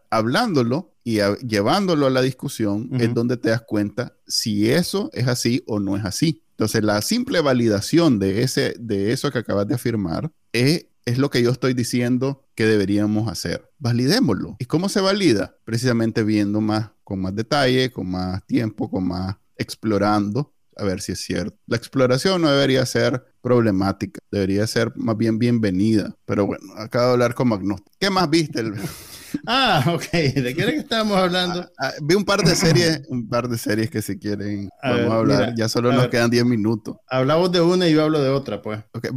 [0.09, 5.63] hablándolo y llevándolo a la discusión es donde te das cuenta si eso es así
[5.65, 6.43] o no es así.
[6.61, 11.31] Entonces, la simple validación de, ese, de eso que acabas de afirmar es, es lo
[11.31, 13.67] que yo estoy diciendo que deberíamos hacer.
[13.79, 14.57] Validémoslo.
[14.59, 15.55] ¿Y cómo se valida?
[15.65, 21.13] Precisamente viendo más, con más detalle, con más tiempo, con más explorando a ver si
[21.13, 21.57] es cierto.
[21.65, 26.15] La exploración no debería ser problemática, debería ser más bien bienvenida.
[26.25, 27.81] Pero bueno, acabo de hablar con Magnus.
[27.99, 28.63] ¿Qué más viste?
[29.45, 30.11] Ah, ok.
[30.11, 31.61] ¿De qué era que estábamos hablando?
[31.77, 35.11] Ah, ah, vi un par de series, un par de series que si quieren vamos
[35.11, 35.53] a hablar.
[35.55, 36.97] ya solo nos quedan 10 minutos.
[37.09, 38.79] Hablamos de una y yo hablo de otra, pues.
[38.93, 39.11] Okay.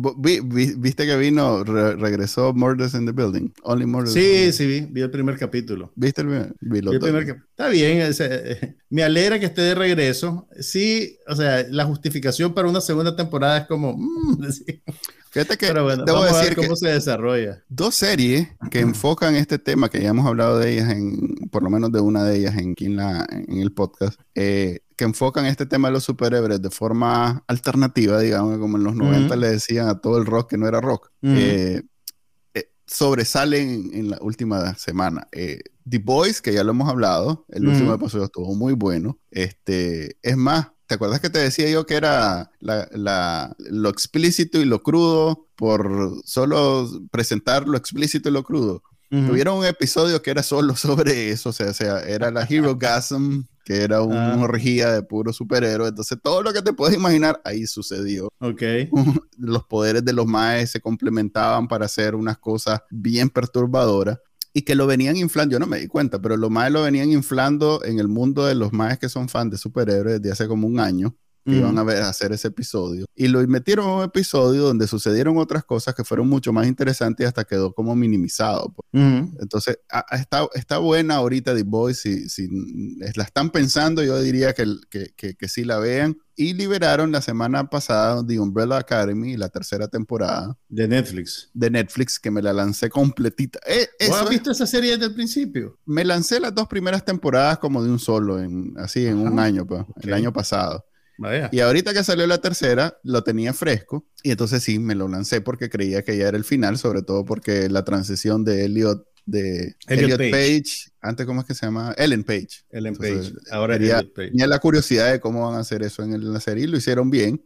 [0.77, 3.53] ¿Viste que vino, regresó Murders in the Building?
[3.62, 4.12] Only Murders.
[4.12, 5.93] Sí, sí, vi, vi el primer capítulo.
[5.95, 10.49] ¿Viste el, vi el primer Está bien, eh, me alegra que esté de regreso.
[10.59, 13.97] Sí, o sea, la justificación para una segunda temporada es como...
[13.97, 14.45] Mm,
[15.35, 17.64] Fíjate que debo decir cómo se desarrolla.
[17.68, 21.70] Dos series que enfocan este tema, que ya hemos hablado de ellas, en, por lo
[21.70, 25.89] menos de una de ellas en, la, en el podcast, eh, que enfocan este tema
[25.89, 30.18] de los superhéroes de forma alternativa, digamos, como en los 90 le decían a todo
[30.18, 31.82] el rock que no era rock, eh,
[32.55, 35.26] eh, sobresalen en la última semana.
[35.32, 39.18] The Boys, que ya lo hemos hablado, el último episodio estuvo muy bueno.
[39.32, 44.82] Este, es más, ¿Te acuerdas que te decía yo que era lo explícito y lo
[44.82, 48.82] crudo por solo presentar lo explícito y lo crudo?
[49.11, 53.45] Tuvieron un episodio que era solo sobre eso, o sea, sea era la Hero Gasm,
[53.64, 54.43] que era una ah.
[54.43, 55.89] orgía de puro superhéroe.
[55.89, 58.28] Entonces, todo lo que te puedes imaginar, ahí sucedió.
[58.41, 58.62] Ok.
[59.39, 64.18] los poderes de los maes se complementaban para hacer unas cosas bien perturbadoras
[64.55, 67.11] y que lo venían inflando, yo no me di cuenta, pero lo más lo venían
[67.11, 70.69] inflando en el mundo de los más que son fans de superhéroes desde hace como
[70.69, 73.07] un año, que iban a, ver, a hacer ese episodio.
[73.15, 77.25] Y lo metieron en un episodio donde sucedieron otras cosas que fueron mucho más interesantes
[77.25, 78.75] y hasta quedó como minimizado.
[78.75, 79.05] Pues.
[79.41, 79.79] Entonces,
[80.13, 82.49] está, está buena ahorita The Boys, si, si
[83.15, 86.19] la están pensando, yo diría que, que, que, que sí la vean.
[86.37, 90.59] Y liberaron la semana pasada The Umbrella Academy, la tercera temporada.
[90.69, 91.51] De Netflix.
[91.55, 93.61] De Netflix, que me la lancé completita.
[93.67, 95.79] Eh, ¿Has visto esa serie desde el principio?
[95.85, 99.65] Me lancé las dos primeras temporadas como de un solo, en, así en un año,
[99.65, 100.85] pues, el año pasado.
[101.53, 104.07] Y ahorita que salió la tercera, lo tenía fresco.
[104.23, 107.25] Y entonces sí, me lo lancé porque creía que ya era el final, sobre todo
[107.25, 110.91] porque la transición de Elliot de Elliot, Page.
[111.01, 114.29] antes cómo es que se llama Ellen Page Ellen Page ahora Elliot Page.
[114.29, 117.11] tenía la curiosidad de cómo van a hacer eso en la serie y lo hicieron
[117.11, 117.43] bien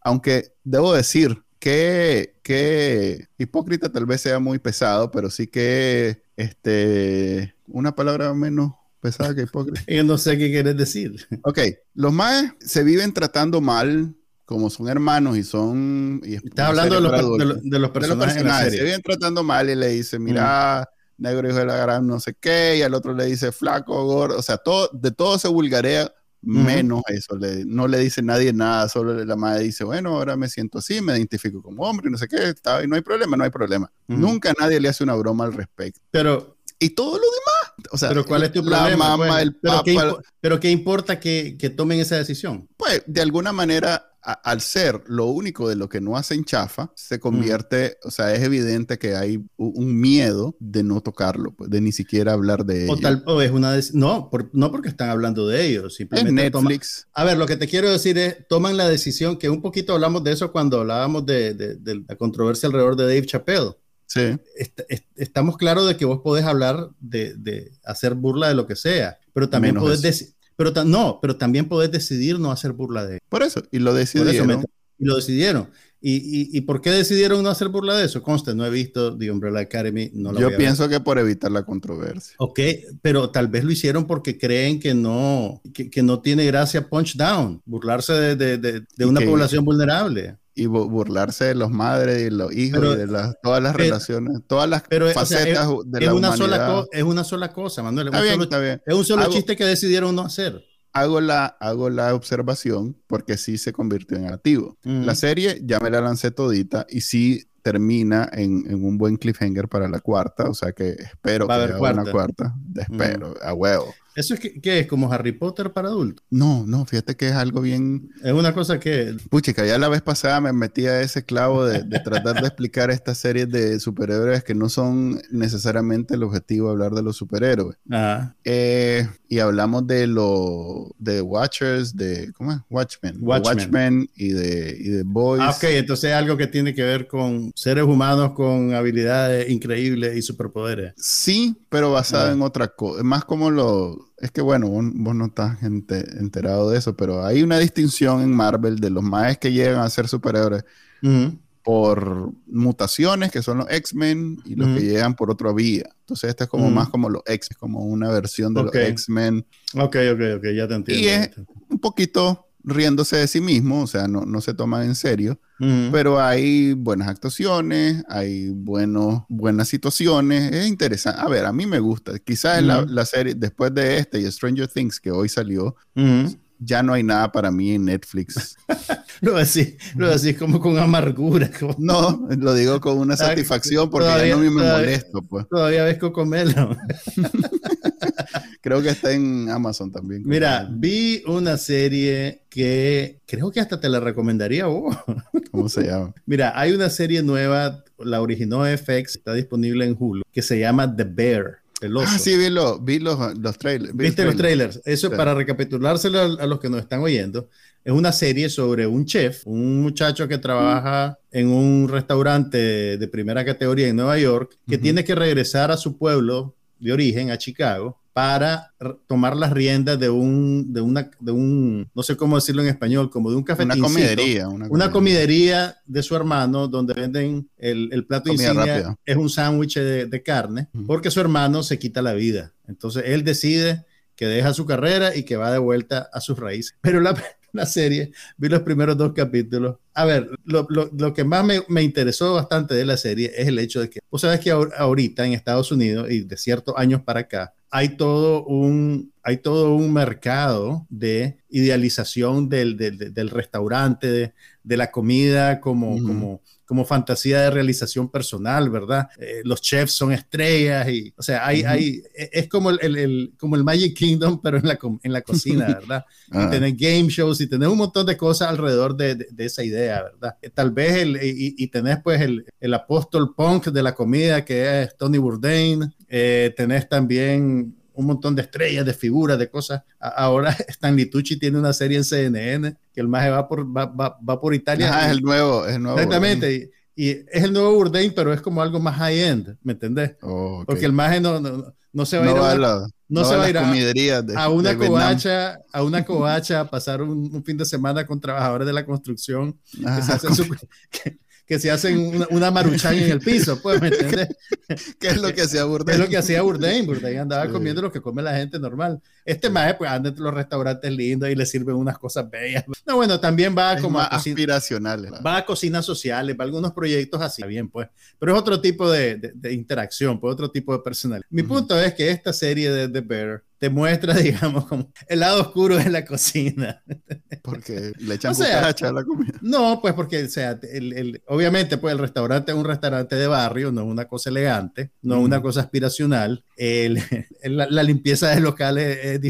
[0.00, 7.54] aunque debo decir que, que hipócrita tal vez sea muy pesado pero sí que este
[7.66, 9.82] una palabra menos pesada que hipócrita.
[9.88, 11.26] Yo no sé qué quieres decir.
[11.42, 11.60] Ok,
[11.94, 16.20] los más se viven tratando mal, como son hermanos y son...
[16.24, 17.12] Y Estás hablando de los,
[17.62, 18.72] de, los, personajes.
[18.72, 20.88] Se viven tratando mal y le dice, mira,
[21.18, 24.38] negro hijo de la gran no sé qué, y al otro le dice flaco, gordo,
[24.38, 28.88] o sea, todo, de todo se vulgarea menos eso, le, no le dice nadie nada,
[28.88, 32.28] solo la madre dice, bueno, ahora me siento así, me identifico como hombre, no sé
[32.28, 33.90] qué, está, y no hay problema, no hay problema.
[34.06, 36.00] Nunca nadie le hace una broma al respecto.
[36.10, 37.90] Pero y todo lo demás.
[37.92, 39.40] O sea, pero ¿cuál es tu la problema?
[39.40, 39.96] El ¿Pero, qué
[40.40, 42.68] ¿Pero, qué importa que, que, tomen esa decisión?
[42.76, 47.18] Pues de alguna manera, al ser lo único de lo que no hacen chafa, se
[47.18, 51.92] convierte, o sea, es evidente que hay un miedo de no tocarlo, pues, de ni
[51.92, 52.92] siquiera hablar de ello.
[52.92, 57.08] O tal o es una no, no porque están hablando de ellos, simplemente Netflix.
[57.14, 60.22] a ver, lo que te quiero decir es, toman la decisión, que un poquito hablamos
[60.24, 63.76] de eso cuando hablábamos de, de, de la controversia alrededor de Dave Chappelle
[64.08, 64.38] Sí.
[65.16, 69.50] estamos claros de que vos podés hablar de, hacer burla de lo que sea, pero
[69.50, 73.78] también podés pero no, pero también podés decidir no hacer burla de Por eso, y
[73.78, 74.64] lo decidieron.
[74.98, 75.68] y lo decidieron.
[76.00, 78.22] ¿Y, y, por qué decidieron no hacer burla de eso?
[78.22, 80.10] Conste, no he visto The Umbrella Academy.
[80.14, 82.36] No Yo pienso que por evitar la controversia.
[82.38, 82.60] Ok,
[83.02, 87.60] pero tal vez lo hicieron porque creen que no, que, no tiene gracia punch down,
[87.64, 92.84] burlarse de, de, de, una población vulnerable y burlarse de los madres y los hijos
[92.94, 94.82] y de las, todas las relaciones, todas las
[95.14, 96.66] facetas de la una humanidad.
[96.66, 98.10] Sola es una sola cosa, Manuel.
[98.86, 100.64] Es un solo, chiste que decidieron no hacer.
[100.92, 104.76] Hago la, hago la observación porque sí se convirtió en activo.
[104.82, 109.68] La serie ya me la lancé todita y sí termina en, en, un buen cliffhanger
[109.68, 112.54] para la cuarta, o sea que espero que haya una cuarta.
[112.74, 113.94] Espero, a huevo.
[114.18, 116.26] ¿Eso es que, es como Harry Potter para adultos?
[116.28, 118.10] No, no, fíjate que es algo bien...
[118.24, 119.16] Es una cosa que...
[119.30, 123.18] Puchica, ya la vez pasada me metí a ese clavo de, tratar de explicar estas
[123.18, 127.76] series de superhéroes que no son necesariamente el objetivo de hablar de los superhéroes.
[127.88, 128.34] Ajá.
[128.44, 132.58] Eh, y hablamos de los de Watchers, de ¿cómo es?
[132.70, 135.42] Watchmen, Watchmen, y de y de Boys.
[135.44, 140.16] Ah, ok, entonces es algo que tiene que ver con seres humanos con habilidades increíbles
[140.16, 140.94] y superpoderes.
[140.96, 142.32] Sí, pero basado ah.
[142.32, 146.96] en otra cosa, más como lo es que bueno, vos, no estás enterado de eso,
[146.96, 150.64] pero hay una distinción en Marvel de los más que llegan a ser superhéroes
[151.62, 155.84] por mutaciones, que son los X-Men, y los que llegan por otra vía.
[156.00, 159.44] Entonces, este es como más como los X, como una versión de los X-Men.
[159.74, 161.04] Ok, ok, ok, ya te entiendo.
[161.04, 161.30] Y es
[161.68, 165.40] un poquito riéndose de sí mismo, o sea, no, no se toman en serio,
[165.90, 171.20] pero hay buenas actuaciones, hay buenos, buenas situaciones, es interesante.
[171.20, 174.68] A ver, a mí me gusta, quizás la, la, serie, después de este y Stranger
[174.68, 175.74] Things que hoy salió,
[176.58, 178.56] ya no hay nada para mí en Netflix.
[179.20, 181.50] lo decís, lo decís como con amargura.
[181.78, 185.22] No, lo digo con una satisfacción porque ya no me, molesto.
[185.22, 185.48] Pues.
[185.48, 186.76] Todavía ves Cocomelo.
[188.60, 190.22] creo que está en Amazon también.
[190.24, 194.96] Mira, vi una serie que creo que hasta te la recomendaría vos.
[195.50, 196.12] ¿Cómo se llama?
[196.26, 200.94] Mira, hay una serie nueva, la originó FX, está disponible en Hulu, que se llama
[200.94, 201.58] The Bear.
[201.80, 203.96] Ah, sí, vi, los, trailers.
[203.96, 204.80] ¿Viste los trailers?
[204.84, 207.48] Eso para recapitulárselo a, los que nos están oyendo.
[207.84, 213.44] Es una serie sobre un chef, un muchacho que trabaja en un restaurante de primera
[213.44, 218.00] categoría en Nueva York, que tiene que regresar a su pueblo de origen, a Chicago,
[218.18, 218.74] para
[219.06, 223.10] tomar las riendas de un, de una, de un, no sé cómo decirlo en español,
[223.10, 223.62] como de un café.
[223.62, 224.48] Una comidería.
[224.48, 225.76] Una comidería.
[225.86, 231.12] de su hermano donde venden el, el plato insignia, es un sándwich de, carne, porque
[231.12, 232.52] su hermano se quita la vida.
[232.66, 236.76] Entonces él decide que deja su carrera y que va de vuelta a sus raíces.
[236.80, 237.14] Pero la,
[237.52, 239.76] la serie, vi los primeros dos capítulos.
[239.94, 243.46] A ver, lo, lo, lo que más me, me, interesó bastante de la serie es
[243.46, 247.02] el hecho de que, vos sabes que ahorita en Estados Unidos y de ciertos años
[247.02, 254.06] para acá, hay todo un, hay todo un mercado de idealización del, del, del restaurante,
[254.06, 259.08] de, de, la comida como, como, como fantasía de realización personal, ¿verdad?
[259.18, 263.32] Eh, los chefs son estrellas y, o sea, hay, hay, e, es como el, el,
[263.38, 266.04] como el Magic Kingdom, pero en la, en la cocina, ¿verdad?
[266.30, 266.50] y ah.
[266.50, 270.36] tener game shows y tener un montón de cosas alrededor de, de, esa idea, ¿verdad?
[270.42, 274.44] Eh, tal vez, el, y, y tenés pues el, el apóstol punk de la comida
[274.44, 279.82] que es Tony Bourdain, eh, tenés también un montón de estrellas, de figuras, de cosas.
[279.98, 284.40] Ahora Stanley Tucci tiene una serie en CNN que el maje va por, va, va,
[284.40, 284.90] por Italia.
[284.94, 285.98] Ah, es el nuevo, es el nuevo.
[285.98, 286.70] Exactamente.
[286.94, 290.16] Y, es el nuevo Bourdain, pero es como algo más high-end, ¿me entendés?
[290.20, 293.50] Oh, Porque el maje no, no, se va a ir a, no, se va a
[293.50, 298.66] ir a, una covacha, a una covacha a pasar un, fin de semana con trabajadores
[298.66, 300.44] de la construcción que se hacen su,
[300.90, 301.18] que
[301.58, 304.28] se hacen una, maruchan en el piso, pues, ¿me entiendes?
[305.00, 305.94] ¿Qué es lo que hacía Bourdain?
[305.94, 306.84] Es lo que hacía Bourdain.
[306.84, 309.00] Bourdain andaba comiendo lo que come la gente normal.
[309.24, 312.64] Este más, pues, anda entre los restaurantes lindos y le sirven unas cosas bellas.
[312.86, 315.10] No, bueno, también va como a aspiracionales.
[315.24, 317.88] Va a cocinas sociales, va a algunos proyectos así, bien, pues.
[318.18, 321.24] Pero es otro tipo de, de, interacción, pues, otro tipo de personal.
[321.30, 325.40] Mi punto es que esta serie de The Bear te muestra, digamos, como el lado
[325.42, 326.82] oscuro de la cocina.
[327.42, 329.38] Porque le echan o a la comida.
[329.40, 333.26] No, pues porque, o sea, el, el, obviamente, pues el restaurante es un restaurante de
[333.26, 336.44] barrio, no es una cosa elegante, no es una cosa aspiracional.
[336.56, 337.00] El,
[337.44, 339.20] la, limpieza del local es,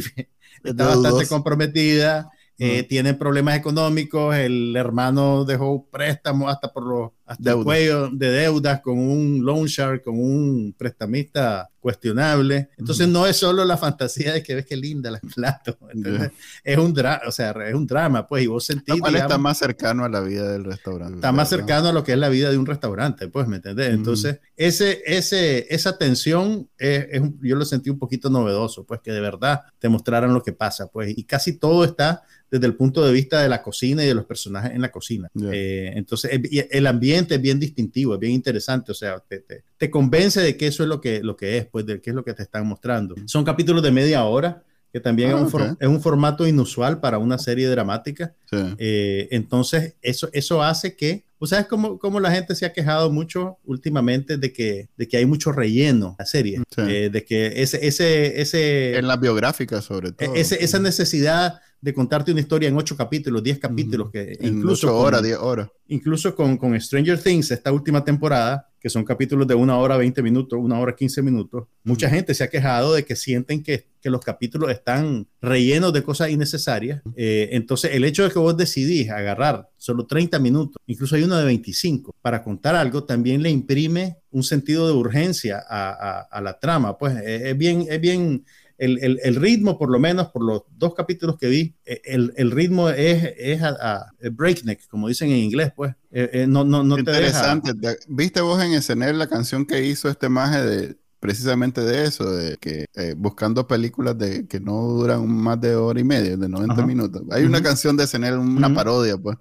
[0.64, 2.30] está bastante comprometida.
[2.58, 8.30] Eh, tienen problemas económicos, el hermano dejó préstamos hasta por los hasta el cuello de
[8.30, 12.70] deudas con un loan shark, con un prestamista cuestionable.
[12.76, 15.78] Entonces no es solo la fantasía de que ves que linda la plato,
[16.64, 18.96] es un drama, o sea, es un drama, pues, y vos sentís...
[19.14, 21.16] está más cercano a la vida del restaurante.
[21.16, 23.92] Está más cercano a lo que es la vida de un restaurante, pues, ¿me entendés?
[23.92, 29.20] Entonces, ese, ese, esa tensión, es, yo lo sentí un poquito novedoso, pues, que de
[29.20, 33.12] verdad te mostraran lo que pasa, pues, y casi todo está desde el punto de
[33.12, 35.30] vista de la cocina y de los personajes en la cocina.
[35.52, 39.44] Eh, entonces, el ambiente es bien distintivo, es bien interesante, o sea, te,
[39.76, 42.16] te, convence de que eso es lo que, lo que es, pues, de qué es
[42.16, 43.14] lo que te están mostrando.
[43.26, 44.62] Son capítulos de media hora,
[44.92, 48.34] que también es, un ah, es, un formato inusual para una serie dramática.
[48.78, 53.10] Eh, entonces, eso, eso hace que, ¿tú sabes cómo, cómo, la gente se ha quejado
[53.10, 56.62] mucho últimamente de que, de que hay mucho relleno en la serie?
[56.78, 58.96] Eh, de que ese, ese, ese...
[58.96, 60.34] En la biográfica, sobre todo.
[60.34, 65.22] Ese, esa necesidad de contarte una historia en ocho capítulos, diez capítulos, que incluso horas,
[65.22, 65.68] diez horas.
[65.88, 70.22] Incluso con, con, Stranger Things, esta última temporada, que son capítulos de una hora 20
[70.22, 74.10] minutos, una hora 15 minutos, mucha gente se ha quejado de que sienten que, que
[74.10, 77.00] los capítulos están rellenos de cosas innecesarias.
[77.16, 81.36] Eh, entonces, el hecho de que vos decidís agarrar solo 30 minutos, incluso hay uno
[81.36, 86.58] de 25, para contar algo, también le imprime un sentido de urgencia a, a, la
[86.58, 86.98] trama.
[86.98, 88.44] Pues es bien, es bien
[88.78, 92.52] el, el, ritmo, por lo menos por los dos capítulos que vi, eh, el, el
[92.52, 95.94] ritmo es, es a, breakneck, como dicen en inglés, pues.
[96.10, 97.72] Eh, eh, no, no, no te Interesante.
[98.08, 102.56] ¿Viste vos en escenar la canción que hizo este maje de precisamente de eso, de
[102.56, 107.22] que buscando películas de que no duran más de hora y media, de 90 minutos.
[107.30, 109.36] Hay una canción de escenar, una parodia, pues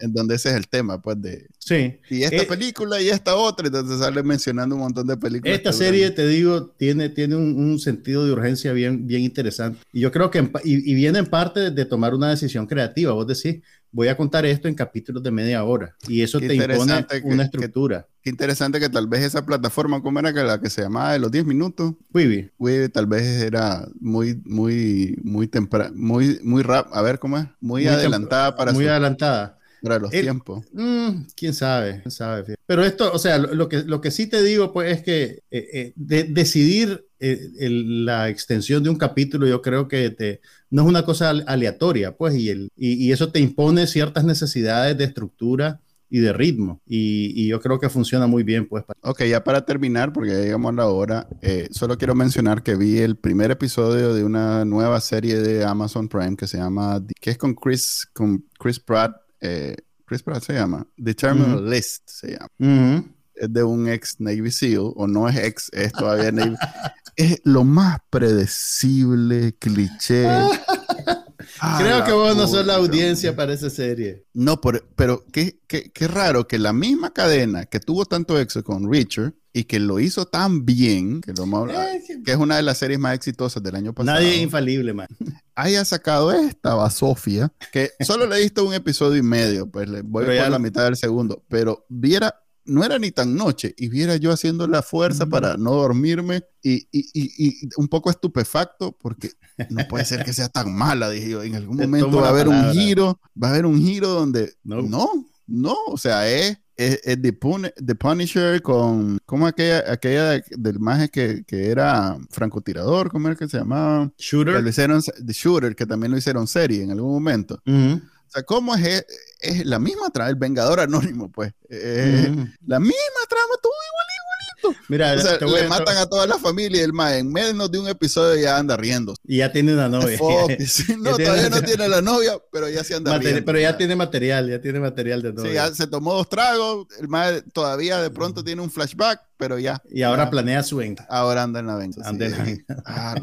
[0.00, 1.46] en donde ese es el tema, pues, de...
[1.58, 1.98] Sí.
[2.08, 5.56] Y esta eh, película y esta otra, entonces sale mencionando un montón de películas.
[5.56, 9.80] Esta serie, te digo, tiene, tiene un, sentido de urgencia bien, bien interesante.
[9.92, 13.62] Y yo creo que, y, viene en parte de, tomar una decisión creativa, vos decís,
[13.92, 18.06] voy a contar esto en capítulos de media hora, y eso te impone una estructura.
[18.22, 21.18] Qué interesante que tal vez esa plataforma, ¿cómo era que la que se llamaba de
[21.18, 21.94] los 10 minutos?
[22.12, 22.50] Quibi.
[22.58, 27.46] Quibi tal vez era muy, muy, muy temprano, muy, muy rap, a ver cómo es,
[27.60, 30.64] muy, adelantada para Muy adelantada para los tiempos.
[30.72, 32.56] Mm, quién sabe, quién sabe.
[32.66, 35.94] Pero esto, o sea, lo, que, lo que sí te digo, pues, es que eh,
[35.96, 40.40] eh, decidir eh, la extensión de un capítulo, yo creo que te,
[40.70, 45.04] no es una cosa aleatoria, pues, y, el, y, eso te impone ciertas necesidades de
[45.04, 46.80] estructura y de ritmo.
[46.86, 48.84] Y, yo creo que funciona muy bien, pues.
[49.02, 51.28] Ok, ya para terminar, porque ya llegamos a la hora,
[51.70, 56.36] solo quiero mencionar que vi el primer episodio de una nueva serie de Amazon Prime
[56.36, 60.86] que se llama, que es con Chris, con Chris Pratt eh, Chris Pratt se llama,
[61.02, 63.04] The Terminal List se llama.
[63.34, 66.56] Es de un ex Navy SEAL, o no es ex, es todavía Navy.
[67.20, 70.26] Es lo más predecible, cliché.
[71.78, 74.24] Creo que vos no sos la audiencia para esa serie.
[74.32, 78.90] No, pero qué, qué, qué, raro que la misma cadena que tuvo tanto éxito con
[78.90, 82.78] Richard y que lo hizo tan bien, que, lo, eh, que es una de las
[82.78, 84.18] series más exitosas del año pasado.
[84.18, 85.08] Nadie es infalible, man.
[85.54, 90.38] Haya sacado esta Basofia, que solo le diste un episodio y medio, pues le voy
[90.38, 92.34] a la mitad del segundo, pero viera
[92.70, 96.86] no era ni tan noche y viera yo haciendo la fuerza para no dormirme y,
[96.92, 99.32] y, y, un poco estupefacto porque
[99.70, 101.42] no puede ser que sea tan mala, dije yo.
[101.42, 105.10] En algún momento va a haber un giro, va a haber un giro donde no,
[105.46, 111.70] no, o sea, es, es, The, Punisher con, ¿cómo aquella, aquella del maje que, que
[111.70, 114.12] era francotirador, ¿cómo era que se llamaba?
[114.16, 114.64] Shooter.
[114.64, 117.60] The Shooter, que también lo hicieron serie en algún momento.
[117.66, 119.04] O sea, ¿cómo es,
[119.40, 120.30] es la misma trama?
[120.30, 121.52] El Vengador Anónimo, pues.
[121.68, 122.34] Eh,
[122.66, 123.72] la misma trama, todo
[124.62, 124.80] igualito.
[124.88, 128.40] Mira, le matan a toda la familia y el más en menos de un episodio
[128.40, 129.14] ya anda riendo.
[129.24, 130.18] Y ya tiene una novia.
[130.98, 133.44] no, todavía no tiene la novia, pero ya se anda riendo.
[133.44, 135.46] Pero ya, tiene material, ya tiene material de todo.
[135.46, 139.58] Sí, ya se tomó dos tragos, el más todavía de pronto tiene un flashback pero
[139.58, 139.82] ya.
[139.90, 141.06] Y ahora planea su venta.
[141.08, 142.02] Ahora anda en la venta.
[142.84, 143.14] Ah,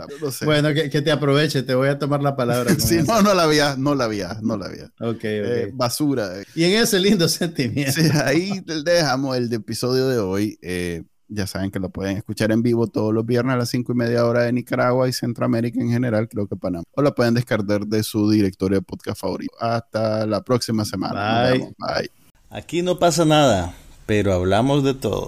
[0.43, 2.74] bueno, que, te aproveche, te voy a tomar la palabra.
[2.80, 4.91] sí, no, no la había, no la había, no la había.
[4.99, 6.32] Ok, eh, basura.
[6.55, 7.93] Y en ese lindo sentimiento.
[7.93, 10.57] Sí, ahí dejamos el episodio de hoy.
[10.63, 13.91] Eh, ya saben que lo pueden escuchar en vivo todos los viernes a las cinco
[13.91, 16.84] y media hora de Nicaragua y Centroamérica en general, creo que Panamá.
[16.91, 19.53] O lo pueden descargar de su directorio de podcast favorito.
[19.59, 21.51] Hasta la próxima semana.
[21.51, 21.59] Bye.
[21.78, 22.11] Bye.
[22.49, 25.28] Aquí no pasa nada, pero hablamos de todo.